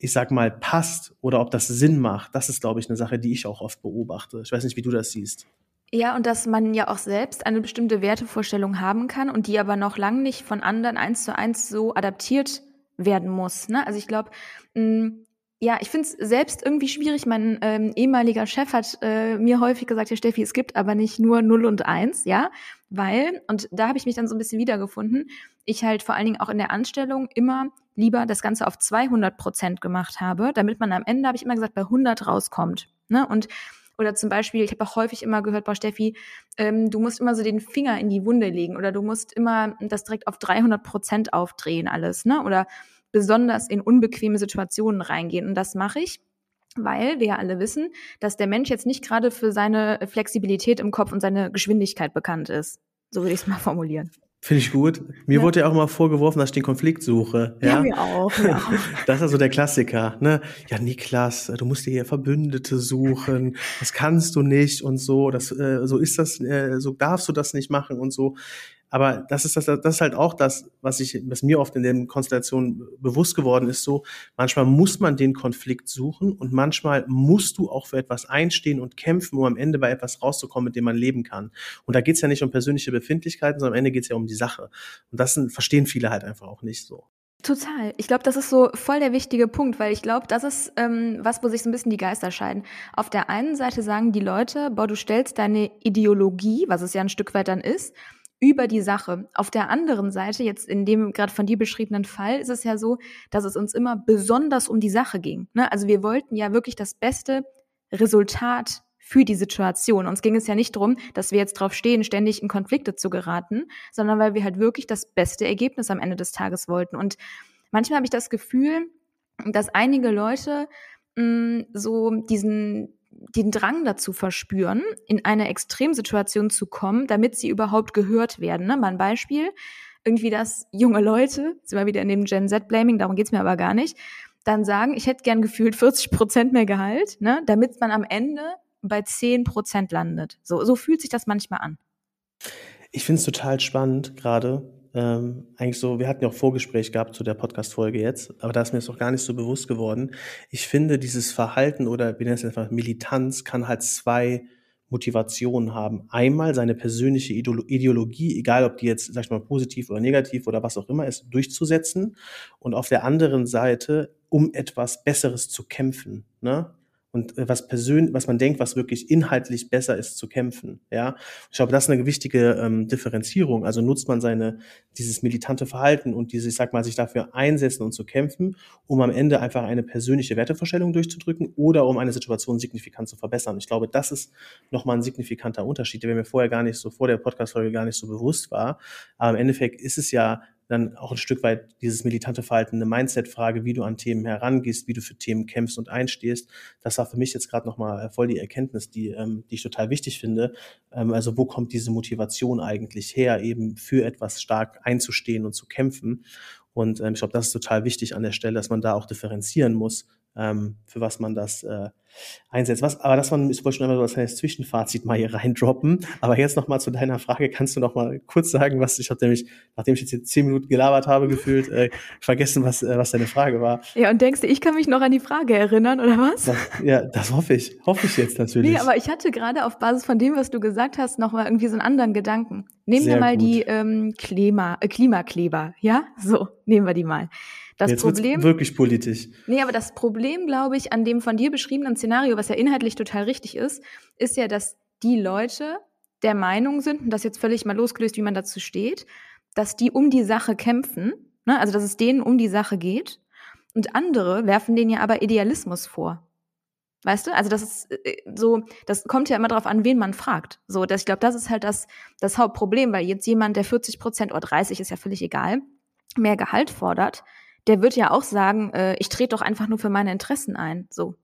ich 0.04 0.12
sag 0.12 0.32
mal, 0.32 0.52
passt 0.52 1.16
oder 1.22 1.40
ob 1.40 1.50
das 1.50 1.70
Sinn 1.70 1.98
macht, 1.98 2.36
das 2.36 2.50
ist, 2.50 2.60
glaube 2.60 2.82
ich, 2.82 2.90
eine 2.90 2.98
Sache, 2.98 3.20
die 3.20 3.32
ich 3.32 3.46
auch 3.46 3.62
oft 3.62 3.82
beobachte. 3.82 4.42
Ich 4.44 4.52
weiß 4.52 4.66
nicht, 4.66 4.76
wie 4.76 4.82
du 4.82 4.92
das 4.92 5.12
siehst. 5.12 5.48
Ja, 5.96 6.16
und 6.16 6.26
dass 6.26 6.48
man 6.48 6.74
ja 6.74 6.88
auch 6.88 6.98
selbst 6.98 7.46
eine 7.46 7.62
bestimmte 7.62 8.02
Wertevorstellung 8.02 8.80
haben 8.80 9.08
kann 9.08 9.30
und 9.30 9.46
die 9.46 9.60
aber 9.60 9.76
noch 9.76 9.96
lange 9.96 10.24
nicht 10.24 10.42
von 10.42 10.64
anderen 10.64 10.98
eins 10.98 11.24
zu 11.24 11.38
eins 11.38 11.70
so 11.70 11.94
adaptiert 11.94 12.64
werden 12.98 13.30
muss. 13.30 13.70
Ne? 13.70 13.86
Also 13.86 14.00
ich 14.00 14.08
glaube, 14.08 14.32
mm, 14.74 15.10
ja, 15.60 15.78
ich 15.82 15.92
finde 15.92 16.08
es 16.08 16.14
selbst 16.14 16.66
irgendwie 16.66 16.88
schwierig. 16.88 17.28
Mein 17.28 17.60
ähm, 17.62 17.94
ehemaliger 17.96 18.48
Chef 18.48 18.74
hat 18.74 18.98
äh, 19.04 19.38
mir 19.38 19.60
häufig 19.60 19.86
gesagt, 19.86 20.10
ja 20.10 20.18
Steffi, 20.18 20.42
es 20.42 20.54
gibt 20.54 20.76
aber 20.76 20.96
nicht 20.96 21.20
nur 21.20 21.44
0 21.44 21.68
und 21.68 21.86
1, 21.86 22.26
ja, 22.26 22.50
weil, 22.90 23.44
und 23.48 23.70
da 23.72 23.88
habe 23.88 24.00
ich 24.00 24.08
mich 24.08 24.16
dann 24.16 24.28
so 24.28 24.34
ein 24.34 24.40
bisschen 24.40 24.58
wiedergefunden, 24.58 25.30
ich 25.64 25.84
halt 25.84 26.02
vor 26.02 26.16
allen 26.16 26.26
Dingen 26.26 26.42
auch 26.42 26.50
in 26.50 26.58
der 26.58 26.72
Anstellung 26.72 27.30
immer 27.36 27.68
lieber 27.96 28.26
das 28.26 28.42
Ganze 28.42 28.66
auf 28.66 28.80
200 28.80 29.38
Prozent 29.38 29.80
gemacht 29.80 30.22
habe, 30.22 30.54
damit 30.56 30.80
man 30.80 30.92
am 30.92 31.04
Ende, 31.06 31.28
habe 31.28 31.36
ich 31.36 31.44
immer 31.44 31.54
gesagt, 31.54 31.76
bei 31.76 31.82
100 31.82 32.26
rauskommt. 32.26 32.90
Ne? 33.10 33.28
Und 33.28 33.48
oder 33.98 34.16
zum 34.16 34.30
Beispiel, 34.30 34.64
ich 34.64 34.72
habe 34.72 34.84
auch 34.84 34.96
häufig 34.96 35.24
immer 35.24 35.42
gehört, 35.42 35.66
boah, 35.66 35.76
Steffi, 35.76 36.16
ähm, 36.58 36.90
du 36.90 37.00
musst 37.00 37.20
immer 37.20 37.36
so 37.36 37.44
den 37.44 37.60
Finger 37.60 38.00
in 38.00 38.10
die 38.10 38.26
Wunde 38.26 38.50
legen 38.50 38.78
oder 38.78 38.92
du 38.92 39.02
musst 39.02 39.34
immer 39.34 39.76
das 39.80 40.04
direkt 40.04 40.28
auf 40.28 40.38
300 40.38 40.84
Prozent 40.84 41.34
aufdrehen 41.34 41.88
alles, 41.88 42.26
ne? 42.26 42.44
Oder 42.44 42.68
besonders 43.12 43.70
in 43.70 43.82
unbequeme 43.82 44.40
Situationen 44.40 45.02
reingehen. 45.02 45.48
Und 45.48 45.56
das 45.56 45.76
mache 45.76 46.00
ich 46.00 46.20
weil 46.76 47.20
wir 47.20 47.28
ja 47.28 47.36
alle 47.36 47.60
wissen, 47.60 47.90
dass 48.20 48.38
der 48.38 48.48
Mensch 48.48 48.70
jetzt 48.70 48.86
nicht 48.86 49.04
gerade 49.04 49.32
für 49.32 49.52
seine 49.52 50.00
Flexibilität 50.08 50.80
im 50.80 50.92
Kopf 50.92 51.12
und 51.12 51.20
seine 51.20 51.52
Geschwindigkeit 51.52 52.14
bekannt 52.14 52.50
ist. 52.50 52.80
So 53.12 53.22
würde 53.22 53.34
ich 53.34 53.42
es 53.42 53.48
mal 53.48 53.60
formulieren. 53.60 54.10
Finde 54.46 54.60
ich 54.60 54.74
gut. 54.74 55.02
Mir 55.26 55.38
ja. 55.38 55.42
wurde 55.42 55.62
ja 55.62 55.68
auch 55.68 55.72
immer 55.72 55.88
vorgeworfen, 55.88 56.40
dass 56.40 56.50
ich 56.50 56.54
den 56.54 56.64
Konflikt 56.64 57.02
suche. 57.02 57.56
Ja, 57.62 57.76
ja 57.76 57.80
mir 57.80 57.98
auch. 57.98 58.38
Ja. 58.40 58.62
Das 59.06 59.16
ist 59.18 59.22
also 59.22 59.38
der 59.38 59.48
Klassiker. 59.48 60.18
Ne? 60.20 60.42
Ja, 60.70 60.80
Niklas, 60.80 61.50
du 61.58 61.64
musst 61.64 61.86
dir 61.86 61.92
hier 61.92 62.04
Verbündete 62.04 62.78
suchen. 62.78 63.56
Das 63.80 63.94
kannst 63.94 64.36
du 64.36 64.42
nicht 64.42 64.82
und 64.82 64.98
so. 64.98 65.32
Das, 65.32 65.50
äh, 65.54 65.88
so 65.88 65.98
ist 65.98 66.20
das, 66.20 66.42
äh, 66.42 66.82
so 66.82 66.92
darfst 66.92 67.30
du 67.30 67.32
das 67.32 67.54
nicht 67.54 67.72
machen 67.72 68.02
und 68.02 68.12
so. 68.12 68.36
Aber 68.94 69.26
das 69.28 69.44
ist 69.44 69.58
das, 69.58 69.66
das 69.66 69.96
ist 69.96 70.02
halt 70.02 70.14
auch 70.14 70.36
das, 70.36 70.70
was 70.82 71.00
ich, 71.00 71.20
was 71.26 71.42
mir 71.42 71.60
oft 71.60 71.76
in 71.76 71.82
den 71.82 72.06
Konstellationen 72.06 72.88
bewusst 73.00 73.36
geworden 73.36 73.68
ist. 73.68 73.82
So, 73.82 74.04
manchmal 74.38 74.66
muss 74.66 75.00
man 75.00 75.18
den 75.18 75.34
Konflikt 75.34 75.90
suchen 75.90 76.34
und 76.34 76.54
manchmal 76.54 77.04
musst 77.08 77.58
du 77.58 77.72
auch 77.72 77.88
für 77.88 77.98
etwas 77.98 78.30
einstehen 78.30 78.80
und 78.80 78.96
kämpfen, 78.96 79.40
um 79.40 79.46
am 79.46 79.58
Ende 79.58 79.80
bei 79.80 79.90
etwas 79.90 80.22
rauszukommen, 80.22 80.66
mit 80.66 80.76
dem 80.76 80.84
man 80.84 80.96
leben 80.96 81.24
kann. 81.24 81.50
Und 81.86 81.96
da 81.96 82.02
geht's 82.02 82.22
ja 82.22 82.28
nicht 82.28 82.44
um 82.44 82.52
persönliche 82.52 82.92
Befindlichkeiten, 82.92 83.60
sondern 83.60 83.74
am 83.74 83.80
Ende 83.80 83.90
geht's 83.90 84.10
ja 84.10 84.16
um 84.16 84.28
die 84.28 84.36
Sache. 84.36 84.70
Und 85.10 85.20
das 85.20 85.34
sind, 85.34 85.52
verstehen 85.52 85.88
viele 85.88 86.12
halt 86.12 86.24
einfach 86.24 86.48
auch 86.48 86.62
nicht 86.62 86.86
so. 86.86 87.06
Total. 87.42 87.96
Ich 87.98 88.06
glaube, 88.06 88.24
das 88.24 88.36
ist 88.36 88.52
so 88.52 88.70
voll 88.76 89.00
der 89.00 89.12
wichtige 89.12 89.48
Punkt, 89.48 89.80
weil 89.80 89.92
ich 89.92 90.04
glaube, 90.04 90.28
das 90.28 90.44
ist 90.44 90.72
ähm, 90.78 91.18
was, 91.20 91.42
wo 91.42 91.50
sich 91.50 91.64
so 91.64 91.70
ein 91.70 91.72
bisschen 91.72 91.90
die 91.90 91.98
Geister 91.98 92.30
scheiden. 92.30 92.62
Auf 92.96 93.10
der 93.10 93.32
einen 93.32 93.56
Seite 93.56 93.82
sagen 93.82 94.12
die 94.12 94.20
Leute, 94.20 94.70
boah, 94.70 94.86
du 94.86 94.96
stellst 94.96 95.40
deine 95.40 95.72
Ideologie, 95.84 96.66
was 96.68 96.84
es 96.84 96.94
ja 96.94 97.02
ein 97.02 97.10
Stück 97.10 97.34
weit 97.34 97.48
dann 97.48 97.60
ist, 97.60 97.96
über 98.44 98.68
die 98.68 98.82
Sache. 98.82 99.30
Auf 99.34 99.52
der 99.52 99.70
anderen 99.70 100.12
Seite, 100.12 100.44
jetzt 100.44 100.68
in 100.68 100.86
dem 100.86 101.14
gerade 101.14 101.32
von 101.32 101.46
dir 101.46 101.58
beschriebenen 101.58 102.04
Fall, 102.04 102.40
ist 102.40 102.50
es 102.50 102.66
ja 102.66 102.78
so, 102.78 102.98
dass 103.32 103.46
es 103.46 103.56
uns 103.56 103.74
immer 103.74 103.96
besonders 103.96 104.68
um 104.68 104.82
die 104.82 104.90
Sache 104.90 105.22
ging. 105.22 105.48
Ne? 105.54 105.72
Also 105.72 105.88
wir 105.88 106.04
wollten 106.04 106.36
ja 106.36 106.52
wirklich 106.52 106.76
das 106.76 106.94
beste 106.94 107.46
Resultat 107.90 108.84
für 109.00 109.24
die 109.24 109.36
Situation. 109.36 110.08
Uns 110.08 110.22
ging 110.22 110.36
es 110.36 110.46
ja 110.46 110.56
nicht 110.56 110.76
darum, 110.76 110.98
dass 111.14 111.32
wir 111.32 111.40
jetzt 111.40 111.54
drauf 111.54 111.74
stehen, 111.74 112.04
ständig 112.04 112.42
in 112.42 112.50
Konflikte 112.50 112.96
zu 112.96 113.10
geraten, 113.10 113.68
sondern 113.94 114.20
weil 114.20 114.34
wir 114.34 114.44
halt 114.44 114.60
wirklich 114.60 114.88
das 114.88 115.06
beste 115.06 115.46
Ergebnis 115.46 115.90
am 115.90 116.00
Ende 116.00 116.18
des 116.18 116.34
Tages 116.34 116.68
wollten. 116.68 116.98
Und 116.98 117.16
manchmal 117.72 117.98
habe 117.98 118.06
ich 118.06 118.12
das 118.12 118.30
Gefühl, 118.30 118.88
dass 119.46 119.70
einige 119.70 120.10
Leute 120.10 120.68
mh, 121.16 121.24
mm, 121.24 121.66
so 121.74 122.12
diesen 122.12 122.98
den 123.36 123.52
Drang 123.52 123.86
dazu 123.86 124.14
verspüren, 124.14 124.84
in 125.08 125.26
eine 125.26 125.50
Extremsituation 125.50 126.50
zu 126.50 126.66
kommen, 126.66 127.08
damit 127.08 127.36
sie 127.36 127.50
überhaupt 127.50 127.94
gehört 127.94 128.40
werden. 128.40 128.68
Ne? 128.68 128.78
Mal 128.78 128.88
ein 128.88 128.98
Beispiel, 128.98 129.50
irgendwie, 130.06 130.30
dass 130.30 130.68
junge 130.72 131.02
Leute, 131.02 131.56
sind 131.64 131.80
wir 131.80 131.86
wieder 131.86 132.02
in 132.02 132.10
dem 132.10 132.26
Gen 132.26 132.48
Z-Blaming, 132.48 132.98
darum 132.98 133.16
geht's 133.16 133.32
mir 133.32 133.40
aber 133.40 133.58
gar 133.58 133.74
nicht, 133.74 133.98
dann 134.44 134.66
sagen, 134.66 134.94
ich 134.96 135.08
hätte 135.08 135.24
gern 135.24 135.42
gefühlt 135.42 135.76
40 135.76 136.12
Prozent 136.12 136.54
mehr 136.54 136.66
Gehalt, 136.66 137.18
ne, 137.22 137.42
damit 137.46 137.80
man 137.80 137.92
am 137.92 138.04
Ende 138.04 138.42
bei 138.82 139.02
10 139.02 139.46
Prozent 139.46 139.92
landet. 139.92 140.40
So, 140.44 140.64
so 140.66 140.76
fühlt 140.76 141.02
sich 141.02 141.10
das 141.10 141.28
manchmal 141.28 141.62
an. 141.62 141.78
Ich 142.92 143.06
finde 143.06 143.20
es 143.20 143.26
total 143.26 143.60
spannend 143.60 144.18
gerade. 144.18 144.73
Ähm, 144.94 145.48
eigentlich 145.58 145.80
so, 145.80 146.00
wir 146.00 146.08
hatten 146.08 146.24
ja 146.24 146.30
auch 146.30 146.34
Vorgespräch 146.34 146.92
gehabt 146.92 147.16
zu 147.16 147.24
der 147.24 147.34
Podcast-Folge 147.34 148.00
jetzt, 148.00 148.34
aber 148.44 148.54
da 148.54 148.62
ist 148.62 148.74
mir 148.74 148.80
das 148.80 148.90
auch 148.90 148.98
gar 148.98 149.12
nicht 149.12 149.24
so 149.24 149.34
bewusst 149.34 149.68
geworden. 149.68 150.12
Ich 150.50 150.68
finde, 150.68 151.00
dieses 151.00 151.32
Verhalten 151.32 151.88
oder 151.88 152.20
wie 152.20 152.26
nennt 152.26 152.38
es 152.38 152.46
einfach 152.46 152.70
Militanz 152.70 153.44
kann 153.44 153.68
halt 153.68 153.82
zwei 153.82 154.44
Motivationen 154.94 155.74
haben. 155.74 156.06
Einmal 156.10 156.54
seine 156.54 156.76
persönliche 156.76 157.34
Ideologie, 157.34 158.38
egal 158.38 158.64
ob 158.64 158.78
die 158.78 158.86
jetzt, 158.86 159.12
sag 159.12 159.26
ich 159.26 159.32
mal, 159.32 159.42
positiv 159.42 159.90
oder 159.90 160.00
negativ 160.00 160.46
oder 160.46 160.62
was 160.62 160.78
auch 160.78 160.88
immer 160.88 161.08
ist, 161.08 161.26
durchzusetzen. 161.32 162.16
Und 162.60 162.76
auf 162.76 162.90
der 162.90 163.04
anderen 163.04 163.48
Seite, 163.48 164.16
um 164.30 164.54
etwas 164.54 165.04
Besseres 165.04 165.50
zu 165.50 165.68
kämpfen. 165.68 166.26
Ne? 166.42 166.72
Und 167.14 167.38
äh, 167.38 167.48
was 167.48 167.68
persönlich, 167.68 168.14
was 168.14 168.28
man 168.28 168.40
denkt, 168.40 168.60
was 168.60 168.76
wirklich 168.76 169.10
inhaltlich 169.12 169.70
besser 169.70 169.96
ist 169.96 170.18
zu 170.18 170.28
kämpfen. 170.28 170.82
Ja, 170.92 171.16
ich 171.52 171.58
glaube, 171.58 171.72
das 171.72 171.86
ist 171.86 171.90
eine 171.92 172.06
wichtige 172.08 172.54
ähm, 172.54 172.88
Differenzierung. 172.88 173.66
Also 173.66 173.82
nutzt 173.82 174.08
man 174.08 174.20
seine 174.20 174.58
dieses 174.98 175.22
militante 175.22 175.68
Verhalten 175.68 176.14
und 176.14 176.34
diese, 176.34 176.50
ich 176.50 176.56
sag 176.56 176.74
mal, 176.74 176.84
sich 176.84 176.96
dafür 176.96 177.36
einsetzen 177.36 177.84
und 177.84 177.92
zu 177.92 178.04
kämpfen, 178.04 178.58
um 178.88 179.00
am 179.02 179.12
Ende 179.12 179.40
einfach 179.40 179.64
eine 179.64 179.84
persönliche 179.84 180.36
Wertevorstellung 180.36 180.92
durchzudrücken 180.92 181.54
oder 181.56 181.86
um 181.86 182.00
eine 182.00 182.12
Situation 182.12 182.58
signifikant 182.58 183.08
zu 183.08 183.16
verbessern. 183.16 183.58
Ich 183.60 183.68
glaube, 183.68 183.88
das 183.88 184.12
ist 184.12 184.32
nochmal 184.72 184.98
ein 184.98 185.04
signifikanter 185.04 185.66
Unterschied, 185.66 186.02
der 186.02 186.16
mir 186.16 186.26
vorher 186.26 186.50
gar 186.50 186.64
nicht 186.64 186.80
so 186.80 186.90
vor 186.90 187.08
der 187.08 187.18
Podcast-Folge 187.18 187.72
gar 187.72 187.86
nicht 187.86 187.98
so 187.98 188.08
bewusst 188.08 188.50
war. 188.50 188.80
Aber 189.20 189.32
im 189.32 189.36
Endeffekt 189.36 189.82
ist 189.82 190.00
es 190.00 190.10
ja 190.10 190.42
dann 190.68 190.96
auch 190.98 191.12
ein 191.12 191.18
Stück 191.18 191.44
weit 191.44 191.68
dieses 191.82 192.04
militante 192.04 192.44
Verhalten, 192.44 192.78
eine 192.78 192.86
Mindset-Frage, 192.86 193.66
wie 193.66 193.74
du 193.74 193.84
an 193.84 193.98
Themen 193.98 194.26
herangehst, 194.26 194.88
wie 194.88 194.94
du 194.94 195.02
für 195.02 195.16
Themen 195.16 195.46
kämpfst 195.46 195.78
und 195.78 195.90
einstehst. 195.90 196.50
Das 196.82 196.98
war 196.98 197.06
für 197.06 197.18
mich 197.18 197.34
jetzt 197.34 197.50
gerade 197.50 197.68
nochmal 197.68 198.10
voll 198.12 198.28
die 198.28 198.40
Erkenntnis, 198.40 198.90
die, 198.90 199.10
ähm, 199.10 199.44
die 199.50 199.56
ich 199.56 199.64
total 199.64 199.90
wichtig 199.90 200.20
finde. 200.20 200.54
Ähm, 200.92 201.14
also 201.14 201.38
wo 201.38 201.46
kommt 201.46 201.74
diese 201.74 201.92
Motivation 201.92 202.60
eigentlich 202.60 203.16
her, 203.16 203.42
eben 203.42 203.78
für 203.78 204.06
etwas 204.06 204.42
stark 204.42 204.80
einzustehen 204.84 205.46
und 205.46 205.54
zu 205.54 205.68
kämpfen? 205.68 206.26
Und 206.74 207.02
ähm, 207.02 207.14
ich 207.14 207.20
glaube, 207.20 207.34
das 207.34 207.48
ist 207.48 207.54
total 207.54 207.84
wichtig 207.84 208.16
an 208.16 208.24
der 208.24 208.32
Stelle, 208.32 208.56
dass 208.56 208.70
man 208.70 208.82
da 208.82 208.94
auch 208.94 209.06
differenzieren 209.06 209.74
muss, 209.74 210.08
ähm, 210.36 210.78
für 210.86 211.02
was 211.02 211.20
man 211.20 211.36
das 211.36 211.64
äh, 211.64 211.90
einsetzt. 212.50 212.82
Was, 212.82 213.00
aber 213.02 213.16
das 213.16 213.32
war, 213.32 213.40
ich 213.50 213.64
wollte 213.64 213.78
schon 213.78 213.90
einmal 213.90 214.08
so 214.08 214.20
als 214.20 214.36
Zwischenfazit 214.36 215.06
mal 215.06 215.18
hier 215.18 215.34
reindroppen. 215.34 216.06
Aber 216.22 216.38
jetzt 216.38 216.56
nochmal 216.56 216.80
zu 216.80 216.92
deiner 216.92 217.20
Frage, 217.20 217.50
kannst 217.50 217.76
du 217.76 217.80
noch 217.80 217.96
mal 217.96 218.20
kurz 218.20 218.52
sagen, 218.52 218.80
was 218.80 219.00
ich 219.00 219.10
habe 219.10 219.20
nämlich, 219.22 219.50
nachdem 219.76 219.94
ich 219.96 220.02
jetzt 220.02 220.12
hier 220.12 220.24
zehn 220.24 220.46
Minuten 220.46 220.68
gelabert 220.68 221.08
habe, 221.08 221.28
gefühlt, 221.28 221.70
äh, 221.70 221.90
vergessen, 222.20 222.64
was, 222.64 222.84
äh, 222.84 222.98
was 222.98 223.12
deine 223.12 223.28
Frage 223.28 223.62
war. 223.62 223.82
Ja, 223.96 224.10
und 224.10 224.22
denkst 224.22 224.42
du, 224.42 224.48
ich 224.48 224.62
kann 224.62 224.76
mich 224.76 224.88
noch 224.88 225.02
an 225.02 225.12
die 225.12 225.20
Frage 225.20 225.56
erinnern, 225.56 226.00
oder 226.00 226.18
was? 226.18 226.46
Das, 226.46 226.58
ja, 226.84 227.02
das 227.02 227.32
hoffe 227.32 227.54
ich. 227.54 227.78
Hoffe 227.86 228.06
ich 228.08 228.18
jetzt 228.18 228.38
natürlich. 228.40 228.72
Nee, 228.72 228.78
aber 228.78 228.98
ich 228.98 229.10
hatte 229.10 229.32
gerade 229.32 229.66
auf 229.66 229.80
Basis 229.80 230.06
von 230.06 230.20
dem, 230.20 230.36
was 230.36 230.50
du 230.50 230.60
gesagt 230.60 230.98
hast, 230.98 231.20
noch 231.20 231.32
mal 231.32 231.46
irgendwie 231.46 231.68
so 231.68 231.74
einen 231.74 231.82
anderen 231.82 232.14
Gedanken. 232.14 232.66
Nehmen 232.86 233.06
Sehr 233.06 233.16
wir 233.16 233.20
mal 233.20 233.38
gut. 233.38 233.42
die 233.42 233.62
ähm, 233.62 234.14
Klima, 234.18 234.78
äh, 234.82 234.88
Klimakleber, 234.88 235.74
ja? 235.80 236.04
So, 236.18 236.48
nehmen 236.66 236.86
wir 236.86 236.94
die 236.94 237.04
mal. 237.04 237.30
Das 237.78 237.90
Jetzt 237.90 238.02
Problem 238.04 238.44
wirklich 238.44 238.76
politisch. 238.76 239.30
Nee, 239.48 239.62
aber 239.62 239.72
das 239.72 239.96
Problem, 239.96 240.46
glaube 240.46 240.78
ich, 240.78 240.94
an 240.94 241.06
dem 241.06 241.22
von 241.22 241.38
dir 241.38 241.52
beschriebenen 241.52 241.96
Szenario, 241.96 242.38
was 242.38 242.50
ja 242.50 242.56
inhaltlich 242.56 242.96
total 242.96 243.24
richtig 243.24 243.56
ist, 243.56 243.84
ist 244.18 244.38
ja, 244.38 244.48
dass 244.48 244.78
die 245.02 245.20
Leute 245.20 245.78
der 246.22 246.36
Meinung 246.36 246.82
sind, 246.82 247.02
und 247.02 247.10
das 247.10 247.24
jetzt 247.24 247.40
völlig 247.40 247.66
mal 247.66 247.76
losgelöst, 247.76 248.16
wie 248.16 248.22
man 248.22 248.34
dazu 248.34 248.60
steht, 248.60 249.06
dass 249.56 249.76
die 249.76 249.92
um 249.92 250.10
die 250.10 250.24
Sache 250.24 250.56
kämpfen, 250.56 251.14
ne? 251.46 251.60
also 251.60 251.74
dass 251.74 251.84
es 251.84 251.98
denen 251.98 252.22
um 252.22 252.38
die 252.38 252.48
Sache 252.48 252.78
geht. 252.78 253.20
Und 253.76 253.96
andere 253.96 254.46
werfen 254.46 254.76
denen 254.76 254.92
ja 254.92 255.00
aber 255.00 255.22
Idealismus 255.22 255.88
vor. 255.88 256.28
Weißt 257.04 257.28
du? 257.28 257.34
Also 257.34 257.50
das 257.50 257.64
ist 257.64 257.92
äh, 257.92 258.18
so, 258.34 258.64
das 258.86 259.04
kommt 259.04 259.30
ja 259.30 259.36
immer 259.36 259.48
darauf 259.48 259.66
an, 259.66 259.84
wen 259.84 259.98
man 259.98 260.14
fragt. 260.14 260.60
So, 260.68 260.86
dass 260.86 261.02
ich 261.02 261.06
glaube, 261.06 261.20
das 261.20 261.36
ist 261.36 261.50
halt 261.50 261.64
das, 261.64 261.88
das 262.20 262.38
Hauptproblem, 262.38 262.94
weil 262.94 263.06
jetzt 263.06 263.26
jemand, 263.28 263.58
der 263.58 263.66
40 263.66 264.00
Prozent 264.00 264.32
oder 264.32 264.42
30 264.42 264.80
ist 264.80 264.90
ja 264.90 264.98
völlig 264.98 265.22
egal, 265.22 265.62
mehr 266.16 266.38
Gehalt 266.38 266.70
fordert, 266.70 267.24
der 267.68 267.82
wird 267.82 267.96
ja 267.96 268.12
auch 268.12 268.24
sagen, 268.24 268.72
äh, 268.74 268.96
ich 269.00 269.10
trete 269.10 269.30
doch 269.30 269.42
einfach 269.42 269.68
nur 269.68 269.80
für 269.80 269.90
meine 269.90 270.12
Interessen 270.12 270.56
ein. 270.56 270.88
So. 270.90 271.16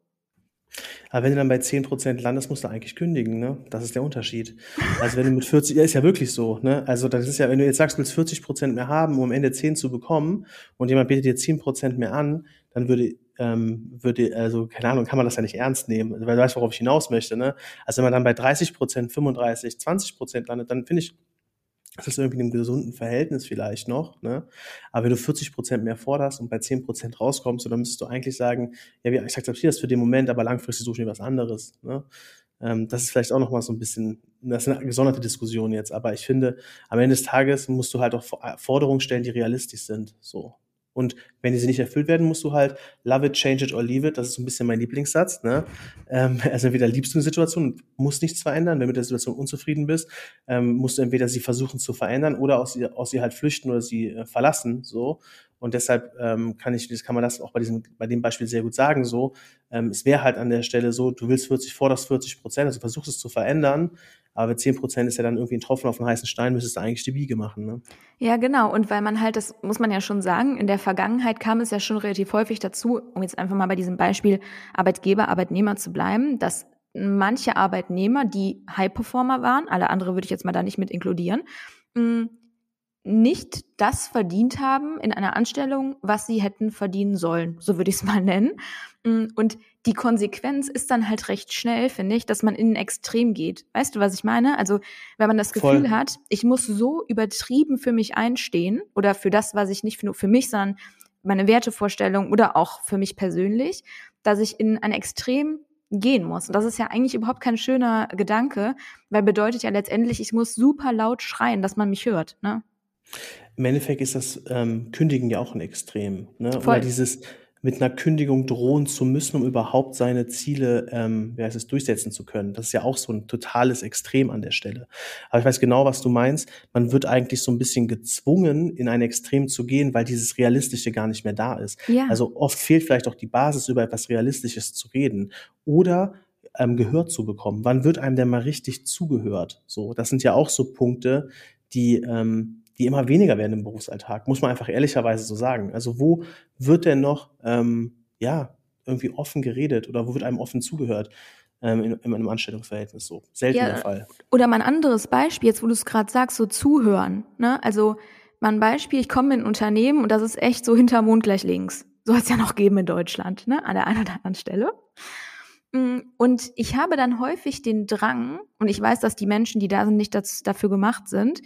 Aber 1.10 1.24
wenn 1.24 1.32
du 1.32 1.38
dann 1.38 1.50
bei 1.50 1.58
10% 1.58 2.22
landest, 2.22 2.50
musst 2.50 2.64
du 2.64 2.68
eigentlich 2.68 2.96
kündigen, 2.96 3.40
ne? 3.40 3.58
Das 3.70 3.84
ist 3.84 3.96
der 3.96 4.04
Unterschied. 4.04 4.56
Also 5.02 5.18
wenn 5.18 5.26
du 5.26 5.32
mit 5.32 5.46
40, 5.46 5.76
ja, 5.76 5.84
ist 5.84 5.94
ja 5.94 6.04
wirklich 6.04 6.32
so, 6.32 6.60
ne? 6.62 6.88
Also 6.88 7.08
das 7.08 7.28
ist 7.28 7.40
ja, 7.40 7.50
wenn 7.50 7.60
du 7.60 7.66
jetzt 7.66 7.78
sagst, 7.78 7.98
du 7.98 8.00
willst 8.00 8.18
40% 8.18 8.68
mehr 8.68 8.88
haben, 8.88 9.18
um 9.18 9.24
am 9.26 9.32
Ende 9.32 9.52
10 9.52 9.76
zu 9.76 9.90
bekommen 9.90 10.46
und 10.78 10.90
jemand 10.90 11.08
bietet 11.08 11.26
dir 11.26 11.36
10% 11.36 11.98
mehr 11.98 12.14
an, 12.14 12.48
dann 12.72 12.88
würde, 12.88 13.16
ähm, 13.40 13.98
würde, 14.00 14.36
also, 14.36 14.68
keine 14.68 14.90
Ahnung, 14.90 15.06
kann 15.06 15.18
man 15.18 15.26
das 15.26 15.38
ja 15.38 15.42
nicht 15.42 15.56
ernst 15.56 15.90
nehmen, 15.90 16.12
weil 16.12 16.36
du 16.36 16.42
weißt, 16.42 16.56
worauf 16.56 16.72
ich 16.74 16.78
hinaus 16.78 17.10
möchte, 17.10 17.36
ne? 17.36 17.56
Also 17.86 17.98
wenn 17.98 18.12
man 18.12 18.24
dann 18.24 18.24
bei 18.24 18.32
30%, 18.32 19.10
35, 19.10 19.76
20% 19.76 20.48
landet, 20.48 20.70
dann 20.70 20.86
finde 20.86 21.02
ich, 21.02 21.16
das 22.06 22.14
ist 22.14 22.18
irgendwie 22.18 22.38
in 22.38 22.44
einem 22.44 22.52
gesunden 22.52 22.94
Verhältnis 22.94 23.46
vielleicht 23.46 23.88
noch, 23.88 24.22
ne? 24.22 24.48
Aber 24.92 25.06
wenn 25.06 25.12
du 25.12 25.18
40 25.18 25.54
Prozent 25.54 25.84
mehr 25.84 25.98
forderst 25.98 26.40
und 26.42 26.50
bei 26.50 26.60
10 26.60 26.84
Prozent 26.84 27.20
rauskommst, 27.20 27.66
dann 27.70 27.80
müsstest 27.80 28.02
du 28.02 28.06
eigentlich 28.06 28.38
sagen, 28.38 28.74
ja, 29.04 29.12
ich 29.12 29.38
akzeptiere 29.38 29.72
das 29.72 29.80
für 29.80 29.88
den 29.88 30.00
Moment, 30.00 30.30
aber 30.30 30.44
langfristig 30.44 30.86
suche 30.86 31.02
ich 31.02 31.06
mir 31.06 31.12
was 31.12 31.22
anderes, 31.22 31.74
ne? 31.82 32.04
Ähm, 32.62 32.88
das 32.88 33.04
ist 33.04 33.12
vielleicht 33.12 33.32
auch 33.32 33.40
noch 33.40 33.52
mal 33.52 33.62
so 33.62 33.74
ein 33.74 33.80
bisschen, 33.80 34.22
das 34.42 34.68
ist 34.68 34.74
eine 34.74 34.86
gesonderte 34.86 35.22
Diskussion 35.22 35.72
jetzt, 35.72 35.92
aber 35.92 36.14
ich 36.14 36.26
finde, 36.26 36.58
am 36.90 37.00
Ende 37.00 37.16
des 37.16 37.24
Tages 37.24 37.68
musst 37.70 37.94
du 37.94 38.00
halt 38.02 38.16
auch 38.16 38.24
Forderungen 38.58 39.00
stellen, 39.00 39.24
die 39.24 39.30
realistisch 39.30 39.84
sind, 39.84 40.16
so. 40.20 40.56
Und 40.94 41.16
wenn 41.42 41.54
diese 41.54 41.68
nicht 41.68 41.80
erfüllt 41.80 42.08
werden, 42.08 42.28
musst 42.28 42.44
du 42.44 42.52
halt 42.52 42.76
love 43.04 43.26
it, 43.26 43.34
change 43.34 43.64
it 43.64 43.74
or 43.74 43.84
leave 43.84 44.08
it. 44.08 44.18
Das 44.18 44.28
ist 44.28 44.34
so 44.36 44.42
ein 44.42 44.46
bisschen 44.46 44.68
mein 44.68 44.80
Lieblingssatz. 44.80 45.44
Ne? 45.44 45.64
Ähm, 46.10 46.40
also 46.52 46.68
entweder 46.68 46.88
liebst 46.88 47.14
du 47.14 47.18
eine 47.18 47.24
Situation 47.24 47.82
musst 47.96 48.22
nichts 48.22 48.42
verändern. 48.42 48.80
Wenn 48.80 48.88
du 48.88 48.88
mit 48.88 48.98
der 48.98 49.04
Situation 49.04 49.36
unzufrieden 49.36 49.86
bist, 49.86 50.10
ähm, 50.48 50.74
musst 50.74 50.98
du 50.98 51.02
entweder 51.02 51.28
sie 51.28 51.40
versuchen 51.40 51.80
zu 51.80 51.94
verändern 51.94 52.36
oder 52.36 52.60
aus 52.60 52.76
ihr, 52.76 52.98
aus 52.98 53.14
ihr 53.14 53.22
halt 53.22 53.34
flüchten 53.34 53.70
oder 53.70 53.82
sie 53.82 54.10
äh, 54.10 54.26
verlassen. 54.26 54.84
So. 54.84 55.20
Und 55.60 55.74
deshalb 55.74 56.14
ähm, 56.20 56.58
kann 56.58 56.74
ich, 56.74 56.88
das 56.88 57.04
kann 57.04 57.16
man 57.16 57.22
das 57.22 57.42
auch 57.42 57.52
bei 57.52 57.60
diesem, 57.60 57.84
bei 57.98 58.08
dem 58.08 58.22
Beispiel 58.22 58.48
sehr 58.48 58.62
gut 58.62 58.74
sagen. 58.74 59.04
So, 59.04 59.34
ähm, 59.72 59.90
es 59.90 60.06
wäre 60.06 60.24
halt 60.24 60.38
an 60.38 60.50
der 60.50 60.64
Stelle 60.64 60.94
so, 60.94 61.12
du 61.12 61.28
willst 61.28 61.48
40, 61.48 61.74
forderst 61.74 62.08
40 62.08 62.42
Prozent, 62.42 62.68
also 62.68 62.80
versuchst 62.80 63.10
es 63.10 63.20
zu 63.20 63.30
verändern, 63.30 63.92
aber 64.34 64.56
10 64.56 64.78
Prozent 64.78 65.10
ist 65.10 65.18
ja 65.18 65.24
dann 65.24 65.36
irgendwie 65.36 65.56
ein 65.56 65.62
Tropfen 65.62 65.90
auf 65.90 66.00
einen 66.00 66.10
heißen 66.10 66.28
Stein, 66.28 66.54
müsstest 66.54 66.78
du 66.78 66.80
eigentlich 66.80 67.04
die 67.04 67.12
Biege 67.12 67.36
machen. 67.36 67.66
Ne? 67.66 67.82
Ja, 68.20 68.38
genau. 68.38 68.72
Und 68.74 68.90
weil 68.90 69.02
man 69.02 69.20
halt, 69.20 69.36
das 69.36 69.54
muss 69.62 69.80
man 69.80 69.92
ja 69.92 70.00
schon 70.00 70.22
sagen, 70.22 70.58
in 70.58 70.68
der 70.68 70.80
Vergangenheit 70.80 71.40
kam 71.40 71.60
es 71.60 71.72
ja 71.72 71.80
schon 71.80 71.98
relativ 71.98 72.32
häufig 72.32 72.60
dazu, 72.60 73.02
um 73.14 73.22
jetzt 73.22 73.38
einfach 73.38 73.56
mal 73.56 73.68
bei 73.68 73.76
diesem 73.76 73.98
Beispiel 73.98 74.40
Arbeitgeber, 74.74 75.28
Arbeitnehmer 75.28 75.76
zu 75.76 75.92
bleiben, 75.92 76.40
dass 76.40 76.68
manche 76.94 77.56
Arbeitnehmer, 77.56 78.26
die 78.26 78.64
High-Performer 78.76 79.42
waren, 79.42 79.68
alle 79.68 79.90
andere 79.90 80.14
würde 80.14 80.26
ich 80.26 80.32
jetzt 80.32 80.46
mal 80.46 80.52
da 80.52 80.64
nicht 80.64 80.78
mit 80.78 80.90
inkludieren, 80.92 81.42
mm, 81.96 82.24
nicht 83.10 83.66
das 83.78 84.08
verdient 84.08 84.60
haben 84.60 85.00
in 85.00 85.12
einer 85.12 85.36
Anstellung, 85.36 85.96
was 86.02 86.28
sie 86.28 86.42
hätten 86.42 86.72
verdienen 86.72 87.18
sollen, 87.18 87.58
so 87.60 87.78
würde 87.78 87.90
ich 87.90 87.96
es 87.96 88.04
mal 88.06 88.22
nennen. 88.22 88.52
Mm, 89.04 89.26
und 89.36 89.58
die 89.86 89.94
Konsequenz 89.94 90.68
ist 90.68 90.92
dann 90.92 91.10
halt 91.10 91.30
recht 91.30 91.54
schnell, 91.54 91.90
finde 91.90 92.16
ich, 92.16 92.26
dass 92.26 92.44
man 92.44 92.56
in 92.56 92.74
ein 92.74 92.76
Extrem 92.76 93.34
geht. 93.34 93.66
Weißt 93.74 93.96
du, 93.96 94.00
was 94.00 94.14
ich 94.14 94.24
meine? 94.24 94.58
Also, 94.58 94.80
wenn 95.18 95.28
man 95.28 95.38
das 95.38 95.54
Gefühl 95.54 95.82
Voll. 95.82 95.90
hat, 95.90 96.18
ich 96.30 96.44
muss 96.44 96.66
so 96.66 97.04
übertrieben 97.08 97.78
für 97.78 97.92
mich 97.92 98.16
einstehen 98.16 98.82
oder 98.94 99.16
für 99.16 99.30
das, 99.30 99.56
was 99.56 99.70
ich 99.70 99.84
nicht 99.84 100.04
nur 100.04 100.14
für 100.14 100.28
mich, 100.28 100.50
sondern 100.50 100.78
meine 101.24 101.48
Wertevorstellung 101.48 102.32
oder 102.32 102.56
auch 102.56 102.84
für 102.84 102.98
mich 102.98 103.16
persönlich, 103.16 103.84
dass 104.24 104.40
ich 104.40 104.60
in 104.60 104.78
ein 104.78 104.92
Extrem 104.92 105.60
gehen 105.92 106.24
muss. 106.24 106.48
Und 106.48 106.56
das 106.56 106.66
ist 106.66 106.78
ja 106.78 106.88
eigentlich 106.88 107.16
überhaupt 107.16 107.42
kein 107.42 107.58
schöner 107.58 108.08
Gedanke, 108.10 108.76
weil 109.10 109.24
bedeutet 109.24 109.64
ja 109.64 109.72
letztendlich, 109.72 110.20
ich 110.20 110.34
muss 110.34 110.54
super 110.54 110.94
laut 110.94 111.22
schreien, 111.22 111.62
dass 111.62 111.78
man 111.78 111.90
mich 111.90 112.06
hört. 112.06 112.38
Ne? 112.42 112.64
Im 113.56 113.66
Endeffekt 113.66 114.02
ist 114.02 114.16
das 114.16 114.42
ähm, 114.48 114.92
Kündigen 114.92 115.30
ja 115.30 115.40
auch 115.40 115.54
ein 115.54 115.62
Extrem. 115.62 116.28
Ne? 116.38 116.52
Voll. 116.54 116.76
Oder 116.76 116.80
dieses 116.80 117.20
mit 117.62 117.82
einer 117.82 117.90
Kündigung 117.90 118.46
drohen 118.46 118.86
zu 118.86 119.04
müssen, 119.04 119.36
um 119.36 119.46
überhaupt 119.46 119.96
seine 119.96 120.28
Ziele, 120.28 120.88
ähm, 120.92 121.34
wie 121.36 121.44
heißt 121.44 121.58
es, 121.58 121.68
durchsetzen 121.68 122.12
zu 122.12 122.26
können. 122.26 122.54
Das 122.54 122.68
ist 122.68 122.72
ja 122.72 122.84
auch 122.84 122.96
so 122.96 123.12
ein 123.12 123.28
totales 123.28 123.84
Extrem 123.84 124.30
an 124.30 124.42
der 124.42 124.52
Stelle. 124.52 124.88
Aber 125.30 125.40
ich 125.40 125.46
weiß 125.46 125.60
genau, 125.60 125.84
was 125.84 126.02
du 126.02 126.10
meinst. 126.10 126.50
Man 126.72 126.92
wird 126.94 127.06
eigentlich 127.06 127.42
so 127.42 127.52
ein 127.52 127.58
bisschen 127.58 127.88
gezwungen, 127.88 128.70
in 128.70 128.88
ein 128.88 129.02
Extrem 129.02 129.50
zu 129.50 129.66
gehen, 129.66 129.94
weil 129.94 130.06
dieses 130.06 130.38
Realistische 130.38 130.92
gar 130.92 131.08
nicht 131.08 131.26
mehr 131.26 131.34
da 131.34 131.56
ist. 131.56 131.78
Ja. 131.90 132.08
Also 132.10 132.36
oft 132.36 132.58
fehlt 132.58 132.84
vielleicht 132.84 133.08
auch 133.10 133.16
die 133.16 133.28
Basis, 133.28 133.68
über 133.68 133.84
etwas 133.84 134.08
Realistisches 134.08 134.74
zu 134.74 134.88
reden. 134.90 135.34
Oder 135.66 136.14
ähm, 136.58 136.78
gehört 136.78 137.12
zu 137.12 137.26
bekommen. 137.26 137.66
Wann 137.66 137.84
wird 137.84 137.98
einem 137.98 138.16
denn 138.16 138.30
mal 138.30 138.42
richtig 138.42 138.88
zugehört? 138.88 139.62
So, 139.68 139.94
das 139.94 140.10
sind 140.10 140.24
ja 140.24 140.34
auch 140.34 140.50
so 140.50 140.72
Punkte, 140.72 141.30
die 141.74 141.98
ähm, 141.98 142.64
die 142.80 142.86
immer 142.86 143.08
weniger 143.08 143.38
werden 143.38 143.54
im 143.54 143.64
Berufsalltag, 143.64 144.28
muss 144.28 144.42
man 144.42 144.52
einfach 144.52 144.70
ehrlicherweise 144.70 145.24
so 145.24 145.36
sagen. 145.36 145.74
Also 145.74 146.00
wo 146.00 146.24
wird 146.58 146.86
denn 146.86 147.02
noch, 147.02 147.30
ähm, 147.44 148.06
ja, 148.20 148.56
irgendwie 148.86 149.12
offen 149.12 149.42
geredet 149.42 149.88
oder 149.90 150.08
wo 150.08 150.14
wird 150.14 150.24
einem 150.24 150.40
offen 150.40 150.62
zugehört? 150.62 151.10
Ähm, 151.62 151.84
in, 151.84 151.92
in 151.92 152.16
einem 152.16 152.30
Anstellungsverhältnis 152.30 153.06
so. 153.06 153.22
Selten 153.34 153.58
ja, 153.58 153.66
der 153.66 153.78
Fall. 153.78 154.08
Oder 154.32 154.48
mal 154.48 154.56
ein 154.56 154.62
anderes 154.62 155.08
Beispiel, 155.08 155.48
jetzt 155.48 155.62
wo 155.62 155.68
du 155.68 155.74
es 155.74 155.84
gerade 155.84 156.10
sagst, 156.10 156.38
so 156.38 156.46
zuhören. 156.46 157.26
Ne? 157.38 157.62
Also 157.62 157.98
mal 158.40 158.54
ein 158.54 158.62
Beispiel, 158.62 159.02
ich 159.02 159.10
komme 159.10 159.34
in 159.34 159.42
ein 159.42 159.46
Unternehmen 159.46 160.02
und 160.02 160.10
das 160.10 160.22
ist 160.22 160.42
echt 160.42 160.64
so 160.64 160.74
hinter 160.74 161.02
Mond 161.02 161.24
gleich 161.24 161.44
links. 161.44 161.86
So 162.06 162.16
hat 162.16 162.24
es 162.24 162.30
ja 162.30 162.38
noch 162.38 162.56
geben 162.56 162.78
in 162.78 162.86
Deutschland, 162.86 163.46
ne? 163.46 163.66
an 163.66 163.76
der 163.76 163.88
einen 163.88 164.02
oder 164.02 164.14
anderen 164.14 164.36
Stelle. 164.36 164.72
Mm, 165.74 166.00
und 166.16 166.52
ich 166.56 166.78
habe 166.78 166.96
dann 166.96 167.20
häufig 167.20 167.62
den 167.62 167.88
Drang, 167.88 168.40
und 168.58 168.70
ich 168.70 168.80
weiß, 168.80 169.02
dass 169.02 169.18
die 169.18 169.28
Menschen, 169.28 169.60
die 169.60 169.68
da 169.68 169.84
sind, 169.84 169.98
nicht 169.98 170.16
das, 170.16 170.42
dafür 170.44 170.70
gemacht 170.70 171.10
sind, 171.10 171.42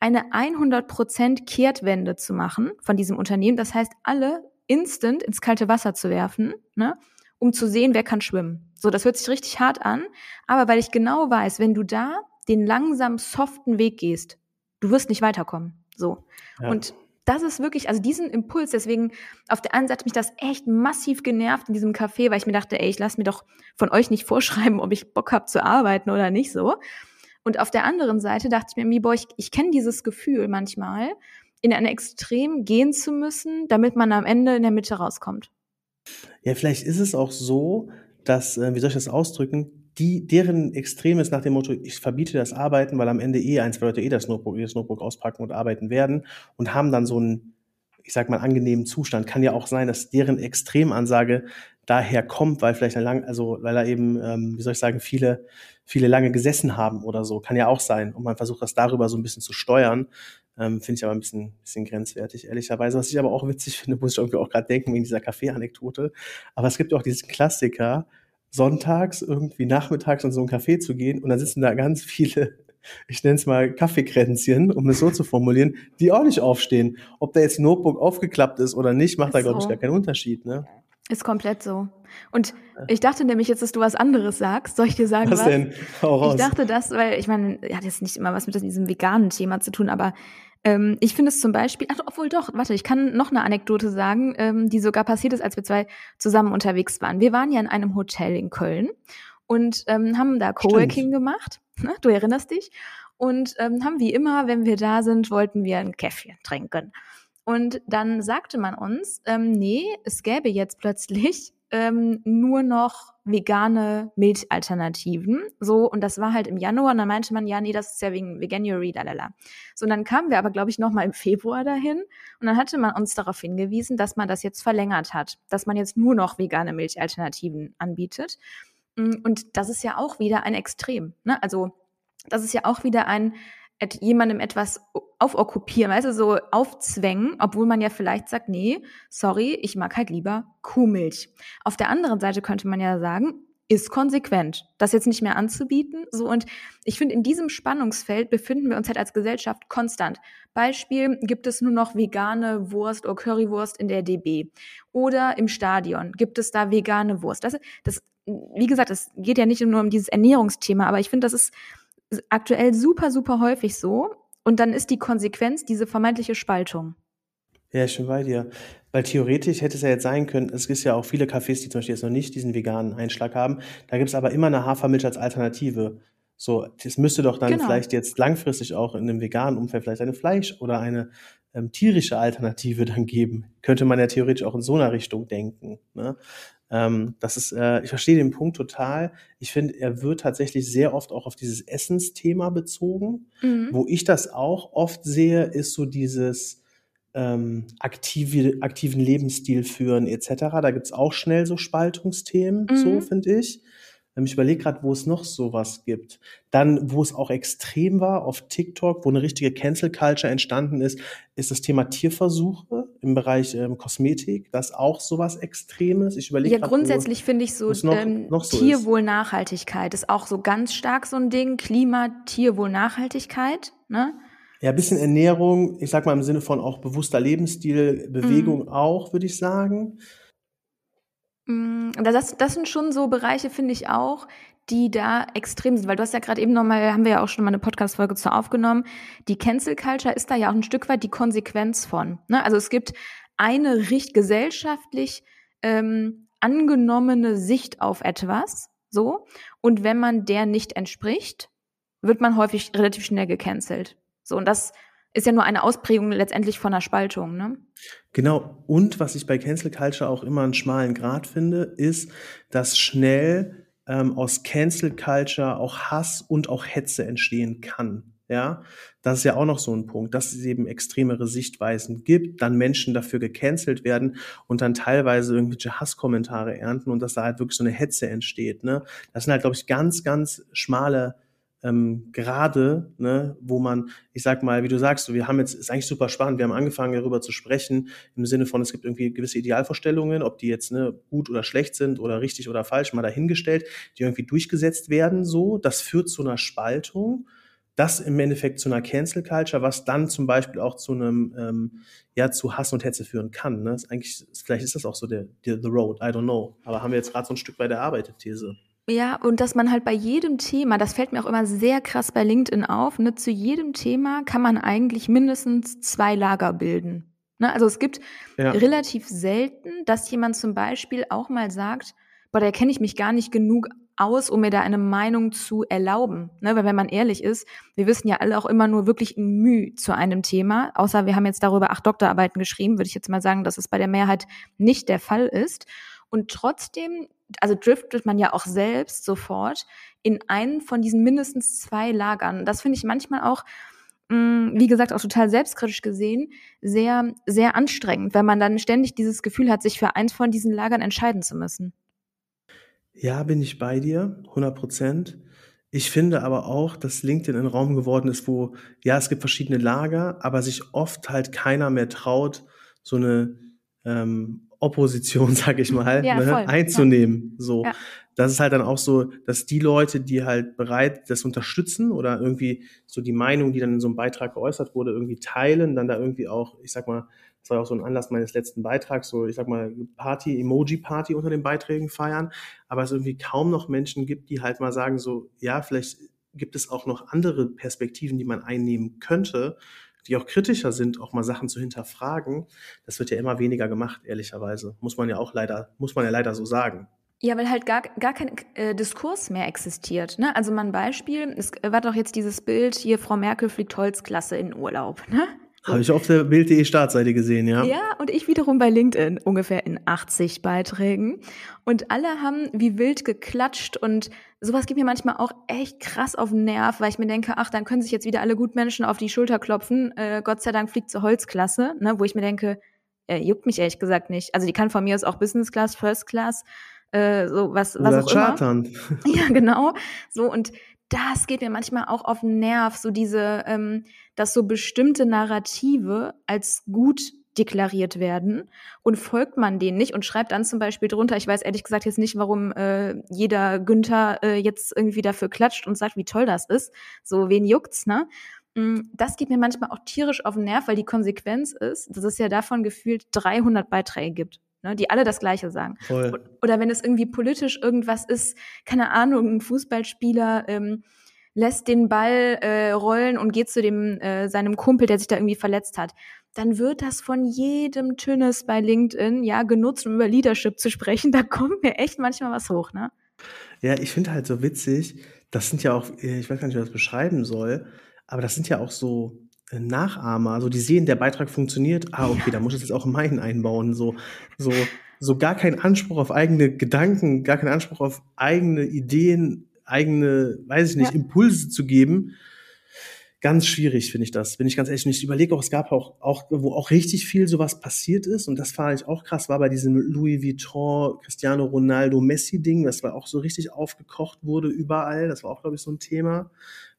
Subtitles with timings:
[0.00, 3.56] eine 100% Kehrtwende zu machen von diesem Unternehmen.
[3.56, 6.98] Das heißt, alle instant ins kalte Wasser zu werfen, ne,
[7.38, 8.72] um zu sehen, wer kann schwimmen.
[8.74, 10.04] So, das hört sich richtig hart an,
[10.46, 14.38] aber weil ich genau weiß, wenn du da den langsam soften Weg gehst,
[14.80, 15.84] du wirst nicht weiterkommen.
[15.96, 16.24] So.
[16.60, 16.70] Ja.
[16.70, 19.12] Und das ist wirklich, also diesen Impuls, deswegen
[19.48, 22.52] auf der einen Seite mich das echt massiv genervt in diesem Café, weil ich mir
[22.52, 23.44] dachte, ey, ich lass mir doch
[23.76, 26.76] von euch nicht vorschreiben, ob ich Bock habe zu arbeiten oder nicht so.
[27.44, 31.10] Und auf der anderen Seite dachte ich mir, boah, ich, ich kenne dieses Gefühl manchmal,
[31.62, 35.50] in ein Extrem gehen zu müssen, damit man am Ende in der Mitte rauskommt.
[36.42, 37.90] Ja, vielleicht ist es auch so,
[38.24, 41.98] dass, äh, wie soll ich das ausdrücken, die, deren Extrem ist nach dem Motto, ich
[41.98, 45.00] verbiete das Arbeiten, weil am Ende eh ein, zwei Leute eh das Notebook, das Notebook
[45.00, 47.54] auspacken und arbeiten werden und haben dann so einen,
[48.02, 49.26] ich sag mal, angenehmen Zustand.
[49.26, 51.44] Kann ja auch sein, dass deren Extremansage
[51.86, 55.46] daher kommt, weil vielleicht lang, also weil er eben, ähm, wie soll ich sagen, viele,
[55.84, 57.40] viele lange gesessen haben oder so.
[57.40, 58.14] Kann ja auch sein.
[58.14, 60.06] Und man versucht das darüber so ein bisschen zu steuern.
[60.58, 62.98] Ähm, finde ich aber ein bisschen, bisschen grenzwertig, ehrlicherweise.
[62.98, 66.12] Was ich aber auch witzig finde, muss ich irgendwie auch gerade denken, wegen dieser Kaffee-Anekdote.
[66.54, 68.06] Aber es gibt auch diesen Klassiker,
[68.50, 72.58] sonntags irgendwie nachmittags in so ein Café zu gehen und dann sitzen da ganz viele
[73.08, 76.98] ich nenne es mal Kaffeekränzchen, um es so zu formulieren, die auch nicht aufstehen.
[77.18, 79.92] Ob da jetzt ein Notebook aufgeklappt ist oder nicht, macht da, glaube ich, gar keinen
[79.92, 80.46] Unterschied.
[80.46, 80.66] Ne?
[81.10, 81.88] Ist komplett so.
[82.32, 82.54] Und
[82.88, 84.76] ich dachte nämlich jetzt, dass du was anderes sagst.
[84.76, 85.40] Soll ich dir sagen, was?
[85.40, 85.46] was?
[85.46, 85.72] denn?
[86.02, 86.34] Hau raus.
[86.34, 89.60] Ich dachte das, weil ich meine, hat jetzt nicht immer was mit diesem veganen Thema
[89.60, 90.14] zu tun, aber
[90.62, 93.90] ähm, ich finde es zum Beispiel, ach, obwohl doch, warte, ich kann noch eine Anekdote
[93.90, 95.86] sagen, ähm, die sogar passiert ist, als wir zwei
[96.18, 97.20] zusammen unterwegs waren.
[97.20, 98.90] Wir waren ja in einem Hotel in Köln
[99.46, 101.60] und ähm, haben da Coworking gemacht.
[101.78, 101.94] Ne?
[102.02, 102.70] Du erinnerst dich?
[103.16, 106.92] Und ähm, haben wie immer, wenn wir da sind, wollten wir ein Käffchen trinken.
[107.50, 114.12] Und dann sagte man uns, ähm, nee, es gäbe jetzt plötzlich ähm, nur noch vegane
[114.14, 115.42] Milchalternativen.
[115.58, 118.02] So, und das war halt im Januar, und dann meinte man, ja, nee, das ist
[118.02, 119.30] ja wegen Veganuary, lalala.
[119.74, 122.04] So, und dann kamen wir aber, glaube ich, noch mal im Februar dahin
[122.40, 125.76] und dann hatte man uns darauf hingewiesen, dass man das jetzt verlängert hat, dass man
[125.76, 128.38] jetzt nur noch vegane Milchalternativen anbietet.
[128.94, 131.14] Mm, und das ist ja auch wieder ein Extrem.
[131.24, 131.42] Ne?
[131.42, 131.72] Also,
[132.28, 133.34] das ist ja auch wieder ein,
[134.00, 134.80] jemandem etwas
[135.18, 140.10] aufokkupieren, weißt du, so aufzwängen, obwohl man ja vielleicht sagt, nee, sorry, ich mag halt
[140.10, 141.30] lieber Kuhmilch.
[141.64, 146.04] Auf der anderen Seite könnte man ja sagen, ist konsequent, das jetzt nicht mehr anzubieten.
[146.10, 146.44] So und
[146.84, 150.18] ich finde, in diesem Spannungsfeld befinden wir uns halt als Gesellschaft konstant.
[150.54, 154.50] Beispiel gibt es nur noch vegane Wurst oder Currywurst in der DB
[154.90, 157.44] oder im Stadion gibt es da vegane Wurst.
[157.44, 161.24] Das, das wie gesagt, es geht ja nicht nur um dieses Ernährungsthema, aber ich finde,
[161.24, 161.52] das ist
[162.28, 164.10] aktuell super, super häufig so.
[164.44, 166.94] Und dann ist die Konsequenz diese vermeintliche Spaltung.
[167.72, 168.50] Ja, ich bin bei dir.
[168.92, 171.68] Weil theoretisch hätte es ja jetzt sein können, es gibt ja auch viele Cafés, die
[171.68, 173.60] zum Beispiel jetzt noch nicht diesen veganen Einschlag haben.
[173.86, 176.00] Da gibt es aber immer eine Hafermilch als Alternative.
[176.36, 177.64] So, das müsste doch dann genau.
[177.64, 181.10] vielleicht jetzt langfristig auch in einem veganen Umfeld vielleicht eine Fleisch- oder eine
[181.54, 183.46] ähm, tierische Alternative dann geben.
[183.62, 185.78] Könnte man ja theoretisch auch in so einer Richtung denken.
[185.94, 186.16] Ne?
[186.70, 189.12] Ähm, das ist, äh, ich verstehe den Punkt total.
[189.38, 193.26] Ich finde, er wird tatsächlich sehr oft auch auf dieses Essensthema bezogen.
[193.42, 193.68] Mhm.
[193.72, 196.62] Wo ich das auch oft sehe, ist so dieses
[197.12, 200.28] ähm, aktive, aktiven Lebensstil führen etc.
[200.62, 202.76] Da gibt's auch schnell so Spaltungsthemen, mhm.
[202.76, 203.60] so finde ich.
[204.16, 206.20] Ähm, ich überlege gerade, wo es noch sowas gibt.
[206.50, 210.98] Dann, wo es auch extrem war, auf TikTok, wo eine richtige Cancel Culture entstanden ist,
[211.36, 214.50] ist das Thema Tierversuche im Bereich ähm, Kosmetik.
[214.52, 216.16] Das ist auch sowas Extremes.
[216.16, 220.26] Ich überlege Ja, grundsätzlich finde ich so, noch, ähm, noch so Tierwohl, Nachhaltigkeit ist auch
[220.26, 221.56] so ganz stark so ein Ding.
[221.56, 224.14] Klima, Tierwohl, Nachhaltigkeit, ne?
[224.62, 228.68] Ja, ein bisschen Ernährung, ich sag mal im Sinne von auch bewusster Lebensstil, Bewegung mm.
[228.68, 229.98] auch, würde ich sagen.
[231.50, 234.28] Mm, das, das sind schon so Bereiche, finde ich auch,
[234.68, 237.28] die da extrem sind, weil du hast ja gerade eben nochmal, haben wir ja auch
[237.28, 238.84] schon mal eine Podcast-Folge zu aufgenommen,
[239.26, 242.18] die Cancel Culture ist da ja auch ein Stück weit die Konsequenz von.
[242.28, 242.44] Ne?
[242.44, 242.92] Also es gibt
[243.36, 245.24] eine richt gesellschaftlich
[245.62, 249.26] ähm, angenommene Sicht auf etwas, so,
[249.60, 251.48] und wenn man der nicht entspricht,
[252.02, 253.96] wird man häufig relativ schnell gecancelt.
[254.22, 254.72] So, und das
[255.12, 257.56] ist ja nur eine Ausprägung letztendlich von einer Spaltung, ne?
[258.12, 258.62] Genau.
[258.66, 262.12] Und was ich bei Cancel Culture auch immer einen schmalen Grad finde, ist,
[262.50, 268.14] dass schnell ähm, aus Cancel Culture auch Hass und auch Hetze entstehen kann.
[268.28, 268.62] Ja,
[269.02, 272.56] das ist ja auch noch so ein Punkt, dass es eben extremere Sichtweisen gibt, dann
[272.56, 277.56] Menschen dafür gecancelt werden und dann teilweise irgendwelche Hasskommentare ernten und dass da halt wirklich
[277.56, 278.62] so eine Hetze entsteht.
[278.62, 278.84] Ne?
[279.12, 281.16] Das sind halt, glaube ich, ganz, ganz schmale
[281.62, 285.70] ähm, gerade, ne, wo man, ich sag mal, wie du sagst, wir haben jetzt, ist
[285.70, 289.12] eigentlich super spannend, wir haben angefangen darüber zu sprechen, im Sinne von, es gibt irgendwie
[289.12, 293.02] gewisse Idealvorstellungen, ob die jetzt ne, gut oder schlecht sind oder richtig oder falsch, mal
[293.02, 293.64] dahingestellt,
[293.98, 297.26] die irgendwie durchgesetzt werden, so, das führt zu einer Spaltung,
[297.76, 301.80] das im Endeffekt zu einer Cancel Culture, was dann zum Beispiel auch zu einem, ähm,
[302.14, 303.62] ja, zu Hass und Hetze führen kann.
[303.62, 303.74] Ne?
[303.74, 306.58] Ist eigentlich, vielleicht ist das auch so der, der the road, I don't know.
[306.64, 308.54] Aber haben wir jetzt gerade so ein Stück weit erarbeitet, These.
[308.90, 312.10] Ja, und dass man halt bei jedem Thema, das fällt mir auch immer sehr krass
[312.10, 317.14] bei LinkedIn auf, ne, zu jedem Thema kann man eigentlich mindestens zwei Lager bilden.
[317.38, 318.00] Ne, also es gibt
[318.36, 318.50] ja.
[318.50, 321.94] relativ selten, dass jemand zum Beispiel auch mal sagt,
[322.32, 325.62] boah, da kenne ich mich gar nicht genug aus, um mir da eine Meinung zu
[325.68, 326.30] erlauben.
[326.40, 329.38] Ne, weil wenn man ehrlich ist, wir wissen ja alle auch immer nur wirklich ein
[329.38, 333.08] Mühe zu einem Thema, außer wir haben jetzt darüber acht Doktorarbeiten geschrieben, würde ich jetzt
[333.08, 334.26] mal sagen, dass es bei der Mehrheit
[334.58, 335.66] nicht der Fall ist.
[336.08, 337.06] Und trotzdem
[337.40, 339.66] also driftet man ja auch selbst sofort
[340.02, 342.44] in einen von diesen mindestens zwei Lagern.
[342.44, 343.44] Das finde ich manchmal auch,
[344.08, 349.22] mm, wie gesagt, auch total selbstkritisch gesehen, sehr, sehr anstrengend, wenn man dann ständig dieses
[349.22, 351.72] Gefühl hat, sich für eins von diesen Lagern entscheiden zu müssen.
[352.92, 355.18] Ja, bin ich bei dir, 100 Prozent.
[355.70, 359.58] Ich finde aber auch, dass LinkedIn ein Raum geworden ist, wo, ja, es gibt verschiedene
[359.58, 362.44] Lager, aber sich oft halt keiner mehr traut,
[362.82, 363.38] so eine
[363.84, 367.36] ähm, Opposition, sag ich mal, ja, ne, einzunehmen.
[367.38, 367.44] Ja.
[367.44, 367.72] So, ja.
[368.14, 372.20] das ist halt dann auch so, dass die Leute, die halt bereit das unterstützen oder
[372.20, 375.88] irgendwie so die Meinung, die dann in so einem Beitrag geäußert wurde, irgendwie teilen, dann
[375.88, 377.08] da irgendwie auch, ich sag mal,
[377.42, 381.14] das war auch so ein Anlass meines letzten Beitrags, so ich sag mal Party, Emoji-Party
[381.14, 382.30] unter den Beiträgen feiern,
[382.68, 385.98] aber es irgendwie kaum noch Menschen gibt, die halt mal sagen so, ja, vielleicht
[386.34, 389.56] gibt es auch noch andere Perspektiven, die man einnehmen könnte
[390.06, 392.46] die auch kritischer sind, auch mal Sachen zu hinterfragen,
[392.86, 394.76] das wird ja immer weniger gemacht, ehrlicherweise.
[394.80, 396.88] Muss man ja auch leider, muss man ja leider so sagen.
[397.22, 400.18] Ja, weil halt gar, gar kein äh, Diskurs mehr existiert.
[400.18, 400.34] Ne?
[400.34, 404.38] Also mal ein Beispiel, es war doch jetzt dieses Bild, hier Frau Merkel fliegt Holzklasse
[404.38, 405.02] in Urlaub.
[405.08, 405.28] Ne?
[405.66, 407.64] Habe ich auf der Bild.de Startseite gesehen, ja.
[407.64, 411.20] Ja, und ich wiederum bei LinkedIn ungefähr in 80 Beiträgen.
[411.64, 414.08] Und alle haben wie wild geklatscht und
[414.40, 417.50] sowas gibt mir manchmal auch echt krass auf den Nerv, weil ich mir denke, ach,
[417.50, 419.94] dann können sich jetzt wieder alle Gutmenschen auf die Schulter klopfen.
[419.96, 422.58] Äh, Gott sei Dank fliegt zur Holzklasse, ne, wo ich mir denke,
[423.06, 424.34] äh, juckt mich ehrlich gesagt nicht.
[424.34, 426.42] Also die kann von mir aus auch Business Class, First Class,
[426.92, 428.64] äh, so was, was Oder auch chartern.
[428.64, 429.16] immer.
[429.16, 429.74] Ja, genau.
[430.08, 430.52] So und
[430.90, 433.84] das geht mir manchmal auch auf den Nerv, so diese, ähm,
[434.16, 437.00] dass so bestimmte Narrative als gut
[437.38, 438.50] deklariert werden
[438.82, 441.84] und folgt man denen nicht und schreibt dann zum Beispiel drunter, ich weiß ehrlich gesagt
[441.84, 446.26] jetzt nicht, warum äh, jeder Günther äh, jetzt irgendwie dafür klatscht und sagt, wie toll
[446.26, 446.74] das ist.
[447.04, 448.08] So, wen juckt's, ne?
[448.56, 452.02] Mm, das geht mir manchmal auch tierisch auf den Nerv, weil die Konsequenz ist, dass
[452.02, 455.76] es ja davon gefühlt 300 Beiträge gibt ne, die alle das Gleiche sagen.
[455.80, 456.22] Voll.
[456.42, 460.82] Oder wenn es irgendwie politisch irgendwas ist, keine Ahnung, ein Fußballspieler ähm,
[461.34, 465.16] lässt den Ball äh, rollen und geht zu dem äh, seinem Kumpel, der sich da
[465.16, 465.92] irgendwie verletzt hat,
[466.34, 471.12] dann wird das von jedem Tünnes bei LinkedIn ja genutzt, um über Leadership zu sprechen.
[471.20, 472.90] Da kommt mir echt manchmal was hoch, ne?
[473.60, 476.60] Ja, ich finde halt so witzig, das sind ja auch, ich weiß gar nicht, wie
[476.60, 477.66] ich das beschreiben soll,
[478.06, 479.18] aber das sind ja auch so
[479.58, 480.32] Nachahmer.
[480.32, 481.86] Also die sehen, der Beitrag funktioniert.
[481.92, 482.32] Ah, okay, ja.
[482.32, 483.74] da muss ich jetzt auch meinen einbauen.
[483.74, 483.96] So,
[484.38, 484.52] so,
[485.00, 490.70] so gar kein Anspruch auf eigene Gedanken, gar kein Anspruch auf eigene Ideen, eigene, weiß
[490.70, 491.00] ich nicht, ja.
[491.00, 492.12] Impulse zu geben.
[493.22, 494.86] Ganz schwierig finde ich das, bin ich ganz ehrlich.
[494.86, 498.28] Und ich überlege auch, es gab auch, auch, wo auch richtig viel sowas passiert ist.
[498.28, 502.82] Und das fand ich auch krass, war bei diesem Louis Vuitton, Cristiano Ronaldo, Messi-Ding, das
[502.82, 505.08] war auch so richtig aufgekocht wurde überall.
[505.08, 506.30] Das war auch, glaube ich, so ein Thema,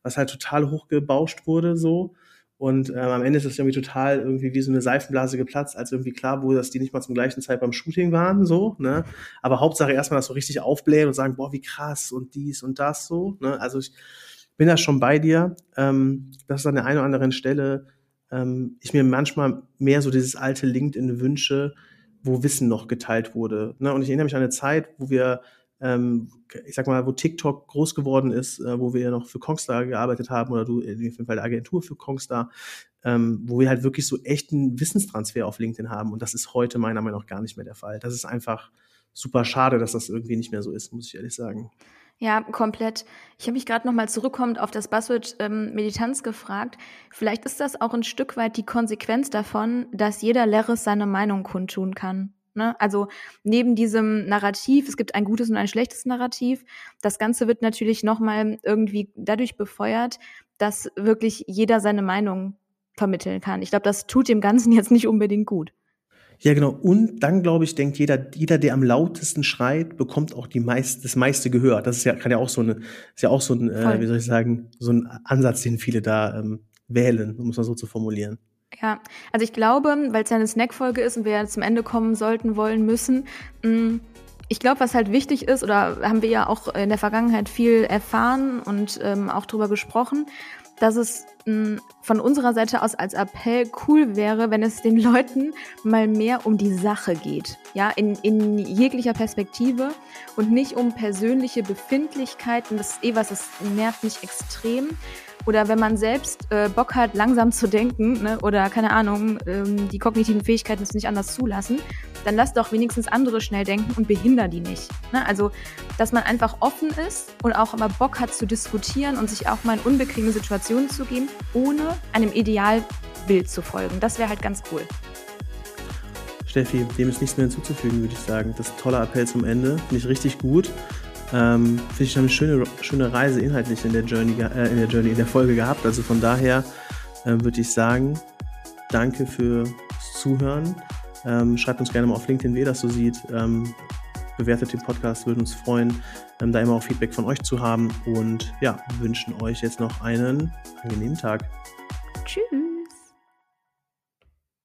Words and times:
was 0.02 0.18
halt 0.18 0.32
total 0.32 0.72
hochgebauscht 0.72 1.46
wurde, 1.46 1.78
so. 1.78 2.16
Und 2.62 2.90
ähm, 2.92 2.98
am 2.98 3.24
Ende 3.24 3.38
ist 3.38 3.46
es 3.46 3.58
irgendwie 3.58 3.74
total 3.74 4.20
irgendwie 4.20 4.54
wie 4.54 4.62
so 4.62 4.72
eine 4.72 4.82
Seifenblase 4.82 5.36
geplatzt, 5.36 5.76
als 5.76 5.92
irgendwie 5.92 6.12
klar 6.12 6.44
wurde, 6.44 6.58
dass 6.58 6.70
die 6.70 6.80
nicht 6.80 6.94
mal 6.94 7.02
zum 7.02 7.16
gleichen 7.16 7.42
Zeit 7.42 7.60
beim 7.60 7.74
Shooting 7.74 8.12
waren, 8.12 8.46
so, 8.46 8.76
ne? 8.78 9.04
Aber 9.42 9.60
Hauptsache 9.60 9.94
erstmal 9.94 10.20
das 10.20 10.28
so 10.28 10.34
richtig 10.34 10.60
aufblähen 10.60 11.08
und 11.08 11.14
sagen, 11.14 11.36
boah, 11.36 11.52
wie 11.52 11.62
krass 11.62 12.12
und 12.12 12.36
dies 12.36 12.62
und 12.62 12.78
das 12.78 13.08
so, 13.08 13.38
ne? 13.40 13.60
Also 13.60 13.80
ich, 13.80 13.94
bin 14.62 14.68
da 14.68 14.78
schon 14.78 15.00
bei 15.00 15.18
dir, 15.18 15.56
ähm, 15.76 16.30
dass 16.46 16.68
an 16.68 16.76
der 16.76 16.86
einen 16.86 17.00
oder 17.00 17.06
anderen 17.06 17.32
Stelle 17.32 17.88
ähm, 18.30 18.78
ich 18.80 18.94
mir 18.94 19.04
manchmal 19.04 19.64
mehr 19.80 20.04
so 20.04 20.12
dieses 20.12 20.36
alte 20.36 20.68
LinkedIn 20.68 21.20
wünsche, 21.20 21.74
wo 22.22 22.44
Wissen 22.44 22.68
noch 22.68 22.88
geteilt 22.88 23.34
wurde. 23.34 23.74
Ne? 23.80 23.92
Und 23.92 24.04
ich 24.04 24.10
erinnere 24.10 24.26
mich 24.26 24.36
an 24.36 24.42
eine 24.44 24.52
Zeit, 24.52 24.90
wo 25.00 25.10
wir, 25.10 25.42
ich 25.82 26.76
sag 26.76 26.86
mal, 26.86 27.06
wo 27.08 27.12
TikTok 27.12 27.68
groß 27.68 27.96
geworden 27.96 28.32
ist, 28.32 28.60
äh, 28.60 28.80
wo 28.80 28.94
wir 28.94 29.10
noch 29.10 29.28
für 29.28 29.40
Kongstar 29.40 29.86
gearbeitet 29.86 30.30
haben 30.30 30.54
oder 30.54 30.64
du 30.64 30.80
in 30.80 31.00
dem 31.00 31.26
Fall 31.26 31.36
der 31.36 31.46
Agentur 31.46 31.82
für 31.82 31.96
Kongstar, 31.96 32.52
ähm, 33.04 33.42
wo 33.46 33.60
wir 33.60 33.68
halt 33.68 33.84
wirklich 33.84 34.06
so 34.06 34.18
echten 34.24 34.80
Wissenstransfer 34.80 35.48
auf 35.48 35.58
LinkedIn 35.58 35.90
haben. 35.90 36.14
Und 36.14 36.22
das 36.22 36.34
ist 36.34 36.54
heute 36.54 36.78
meiner 36.78 37.02
Meinung 37.02 37.20
nach 37.20 37.28
gar 37.28 37.42
nicht 37.42 37.58
mehr 37.58 37.66
der 37.66 37.76
Fall. 37.76 38.00
Das 38.00 38.14
ist 38.14 38.26
einfach 38.26 38.72
super 39.12 39.44
schade, 39.44 39.80
dass 39.80 39.94
das 39.94 40.10
irgendwie 40.10 40.38
nicht 40.38 40.52
mehr 40.52 40.62
so 40.62 40.72
ist, 40.72 40.94
muss 40.94 41.08
ich 41.08 41.16
ehrlich 41.16 41.34
sagen. 41.34 41.72
Ja, 42.18 42.42
komplett. 42.42 43.04
Ich 43.40 43.46
habe 43.46 43.54
mich 43.54 43.66
gerade 43.66 43.88
nochmal 43.88 44.08
zurückkommend 44.08 44.60
auf 44.60 44.70
das 44.70 44.88
Buzzword 44.88 45.38
ähm, 45.40 45.74
Militanz 45.74 46.22
gefragt. 46.22 46.78
Vielleicht 47.10 47.46
ist 47.46 47.60
das 47.60 47.82
auch 47.82 47.96
ein 47.96 48.04
Stück 48.04 48.38
weit 48.38 48.58
die 48.58 48.66
Konsequenz 48.66 49.32
davon, 49.32 49.88
dass 49.92 50.22
jeder 50.22 50.46
Lehrers 50.46 50.84
seine 50.84 51.08
Meinung 51.08 51.42
kundtun 51.42 51.96
kann. 51.96 52.34
Ne? 52.54 52.80
Also 52.80 53.08
neben 53.44 53.76
diesem 53.76 54.26
Narrativ, 54.26 54.88
es 54.88 54.98
gibt 54.98 55.16
ein 55.16 55.24
gutes 55.24 55.50
und 55.50 55.58
ein 55.58 55.68
schlechtes 55.68 56.06
Narrativ, 56.06 56.64
das 57.02 57.20
Ganze 57.20 57.48
wird 57.48 57.62
natürlich 57.62 58.04
nochmal 58.04 58.58
irgendwie 58.64 59.10
dadurch 59.16 59.56
befeuert, 59.56 60.20
dass 60.58 60.90
wirklich 60.96 61.46
jeder 61.48 61.80
seine 61.80 62.02
Meinung 62.02 62.56
vermitteln 62.98 63.42
kann. 63.42 63.62
Ich 63.62 63.70
glaube, 63.70 63.84
das 63.84 64.06
tut 64.08 64.28
dem 64.28 64.42
Ganzen 64.42 64.72
jetzt 64.74 64.92
nicht 64.92 65.08
unbedingt 65.08 65.46
gut. 65.46 65.74
Ja, 66.40 66.56
genau. 66.56 66.72
Und 66.72 67.20
dann, 67.20 67.44
glaube 67.44 67.66
ich, 67.66 67.76
denkt 67.76 68.00
jeder, 68.00 68.36
jeder, 68.36 68.58
der 68.58 68.74
am 68.74 68.82
lautesten 68.82 69.44
schreit, 69.44 69.96
bekommt 69.96 70.36
auch 70.36 70.48
die 70.48 70.60
meist, 70.60 71.06
das 71.06 71.16
meiste 71.16 71.52
Gehör. 71.52 71.84
Das 71.84 71.98
ist 71.98 72.04
ja, 72.04 72.16
kann 72.16 72.32
ja 72.32 72.40
auch 72.40 72.50
so 72.50 72.62
eine, 72.62 72.78
ist 73.16 73.22
ja 73.22 73.30
auch 73.30 73.42
so 73.42 73.54
ein, 73.54 73.70
äh, 73.70 74.02
wie 74.02 74.08
soll 74.08 74.18
ich 74.18 74.26
sagen, 74.26 74.70
so 74.80 74.92
ein 74.92 75.08
Ansatz, 75.24 75.62
den 75.62 75.78
viele 75.78 76.02
da 76.02 76.40
ähm, 76.40 76.62
wählen, 76.88 77.38
um 77.38 77.50
es 77.52 77.58
mal 77.58 77.64
so 77.64 77.76
zu 77.76 77.86
formulieren. 77.86 78.40
Ja, 78.80 79.00
also 79.32 79.44
ich 79.44 79.54
glaube, 79.54 79.96
weil 80.12 80.24
es 80.24 80.30
ja 80.30 80.38
eine 80.38 80.48
Snackfolge 80.48 81.02
ist 81.02 81.18
und 81.18 81.26
wir 81.26 81.34
ja 81.34 81.46
zum 81.46 81.64
Ende 81.64 81.84
kommen 81.84 82.16
sollten, 82.16 82.56
wollen, 82.56 82.86
müssen, 82.86 83.28
mh, 83.64 83.70
mm, 83.70 84.02
ich 84.52 84.60
glaube, 84.60 84.82
was 84.82 84.94
halt 84.94 85.14
wichtig 85.14 85.48
ist, 85.48 85.64
oder 85.64 86.00
haben 86.02 86.22
wir 86.22 86.28
ja 86.28 86.46
auch 86.46 86.76
in 86.76 86.90
der 86.90 86.98
Vergangenheit 86.98 87.48
viel 87.48 87.86
erfahren 87.86 88.60
und 88.60 89.00
ähm, 89.02 89.30
auch 89.30 89.46
drüber 89.46 89.70
gesprochen, 89.70 90.26
dass 90.78 90.98
es 90.98 91.26
mh, 91.46 91.80
von 92.02 92.20
unserer 92.20 92.54
Seite 92.54 92.82
aus 92.82 92.94
als 92.94 93.14
Appell 93.14 93.72
cool 93.88 94.18
wäre, 94.18 94.52
wenn 94.52 94.62
es 94.62 94.82
den 94.82 94.98
Leuten 94.98 95.54
mal 95.84 96.08
mehr 96.08 96.46
um 96.46 96.58
die 96.58 96.74
Sache 96.74 97.16
geht. 97.16 97.60
Ja, 97.74 97.92
in, 97.92 98.16
in 98.24 98.58
jeglicher 98.58 99.14
Perspektive 99.14 99.92
und 100.36 100.52
nicht 100.52 100.74
um 100.74 100.94
persönliche 100.94 101.64
Befindlichkeiten. 101.64 102.76
Das 102.76 102.92
ist 102.92 103.04
eh 103.06 103.16
was, 103.16 103.30
das 103.30 103.48
nervt 103.76 104.04
mich 104.04 104.22
extrem. 104.22 104.90
Oder 105.46 105.68
wenn 105.68 105.80
man 105.80 105.98
selbst 105.98 106.48
äh, 106.52 106.70
Bock 106.70 106.96
hat, 106.96 107.16
langsam 107.16 107.52
zu 107.52 107.68
denken 107.68 108.24
ne, 108.24 108.40
oder 108.42 108.70
keine 108.70 108.92
Ahnung, 108.92 109.40
ähm, 109.48 109.90
die 109.90 110.00
kognitiven 110.00 110.44
Fähigkeiten 110.44 110.84
es 110.84 110.94
nicht 110.94 111.08
anders 111.08 111.34
zulassen, 111.34 111.80
dann 112.26 112.36
lass 112.36 112.54
doch 112.54 112.72
wenigstens 112.72 113.08
andere 113.08 113.42
schnell 113.42 113.64
denken 113.64 113.94
und 113.98 114.08
behinder 114.08 114.48
die 114.48 114.60
nicht. 114.60 114.90
Ne? 115.12 115.26
Also, 115.26 115.52
dass 115.98 116.12
man 116.12 116.24
einfach 116.24 116.58
offen 116.60 116.90
ist 117.08 117.34
und 117.42 117.54
auch 117.54 117.74
immer 117.74 117.90
Bock 117.90 118.20
hat 118.20 118.34
zu 118.34 118.46
diskutieren 118.46 119.18
und 119.18 119.30
sich 119.30 119.48
auch 119.48 119.64
mal 119.64 119.78
in 119.78 119.84
unbequeme 119.84 120.32
Situationen 120.32 120.90
zu 120.90 121.06
geben, 121.06 121.30
ohne 121.54 121.98
einem 122.14 122.32
Idealbild 122.32 123.50
zu 123.50 123.62
folgen. 123.62 124.00
Das 124.00 124.20
wäre 124.20 124.30
halt 124.30 124.42
ganz 124.42 124.62
cool. 124.72 124.82
Steffi, 126.46 126.86
dem 126.98 127.10
ist 127.10 127.22
nichts 127.22 127.38
mehr 127.38 127.48
hinzuzufügen, 127.48 128.02
würde 128.02 128.14
ich 128.14 128.20
sagen. 128.20 128.54
Das 128.58 128.68
ist 128.68 128.74
ein 128.74 128.82
toller 128.82 129.02
Appell 129.02 129.26
zum 129.26 129.46
Ende. 129.46 129.78
Finde 129.78 129.96
ich 129.96 130.08
richtig 130.08 130.38
gut. 130.38 130.70
Ähm, 131.34 131.80
Finde 131.90 132.04
ich 132.04 132.18
eine 132.18 132.30
schöne, 132.30 132.64
schöne 132.82 133.12
Reise 133.12 133.42
inhaltlich 133.42 133.86
in 133.86 133.94
der 133.94 134.04
Journey, 134.04 134.42
äh, 134.42 134.70
in 134.70 134.78
der 134.78 134.88
Journey, 134.88 135.12
in 135.12 135.18
der 135.18 135.26
Folge 135.26 135.56
gehabt. 135.56 135.86
Also 135.86 136.02
von 136.02 136.20
daher 136.20 136.64
äh, 137.26 137.32
würde 137.32 137.62
ich 137.62 137.72
sagen, 137.72 138.20
danke 138.90 139.26
fürs 139.26 139.70
Zuhören. 140.16 140.76
Ähm, 141.26 141.58
schreibt 141.58 141.80
uns 141.80 141.92
gerne 141.92 142.08
mal 142.08 142.16
auf 142.16 142.28
LinkedIn, 142.28 142.56
wie 142.56 142.60
ihr 142.60 142.66
das 142.66 142.82
so 142.82 142.90
sieht. 142.90 143.18
Ähm, 143.32 143.74
bewertet 144.38 144.74
den 144.74 144.82
Podcast, 144.82 145.28
würde 145.28 145.40
uns 145.40 145.54
freuen, 145.54 146.02
ähm, 146.42 146.52
da 146.52 146.62
immer 146.62 146.74
auch 146.74 146.84
Feedback 146.84 147.14
von 147.14 147.26
euch 147.26 147.42
zu 147.44 147.60
haben. 147.60 147.90
Und 148.06 148.54
ja, 148.62 148.80
wünschen 149.00 149.40
euch 149.42 149.62
jetzt 149.62 149.80
noch 149.80 150.02
einen 150.02 150.52
angenehmen 150.84 151.18
Tag. 151.18 151.44
Tschüss. 152.26 152.71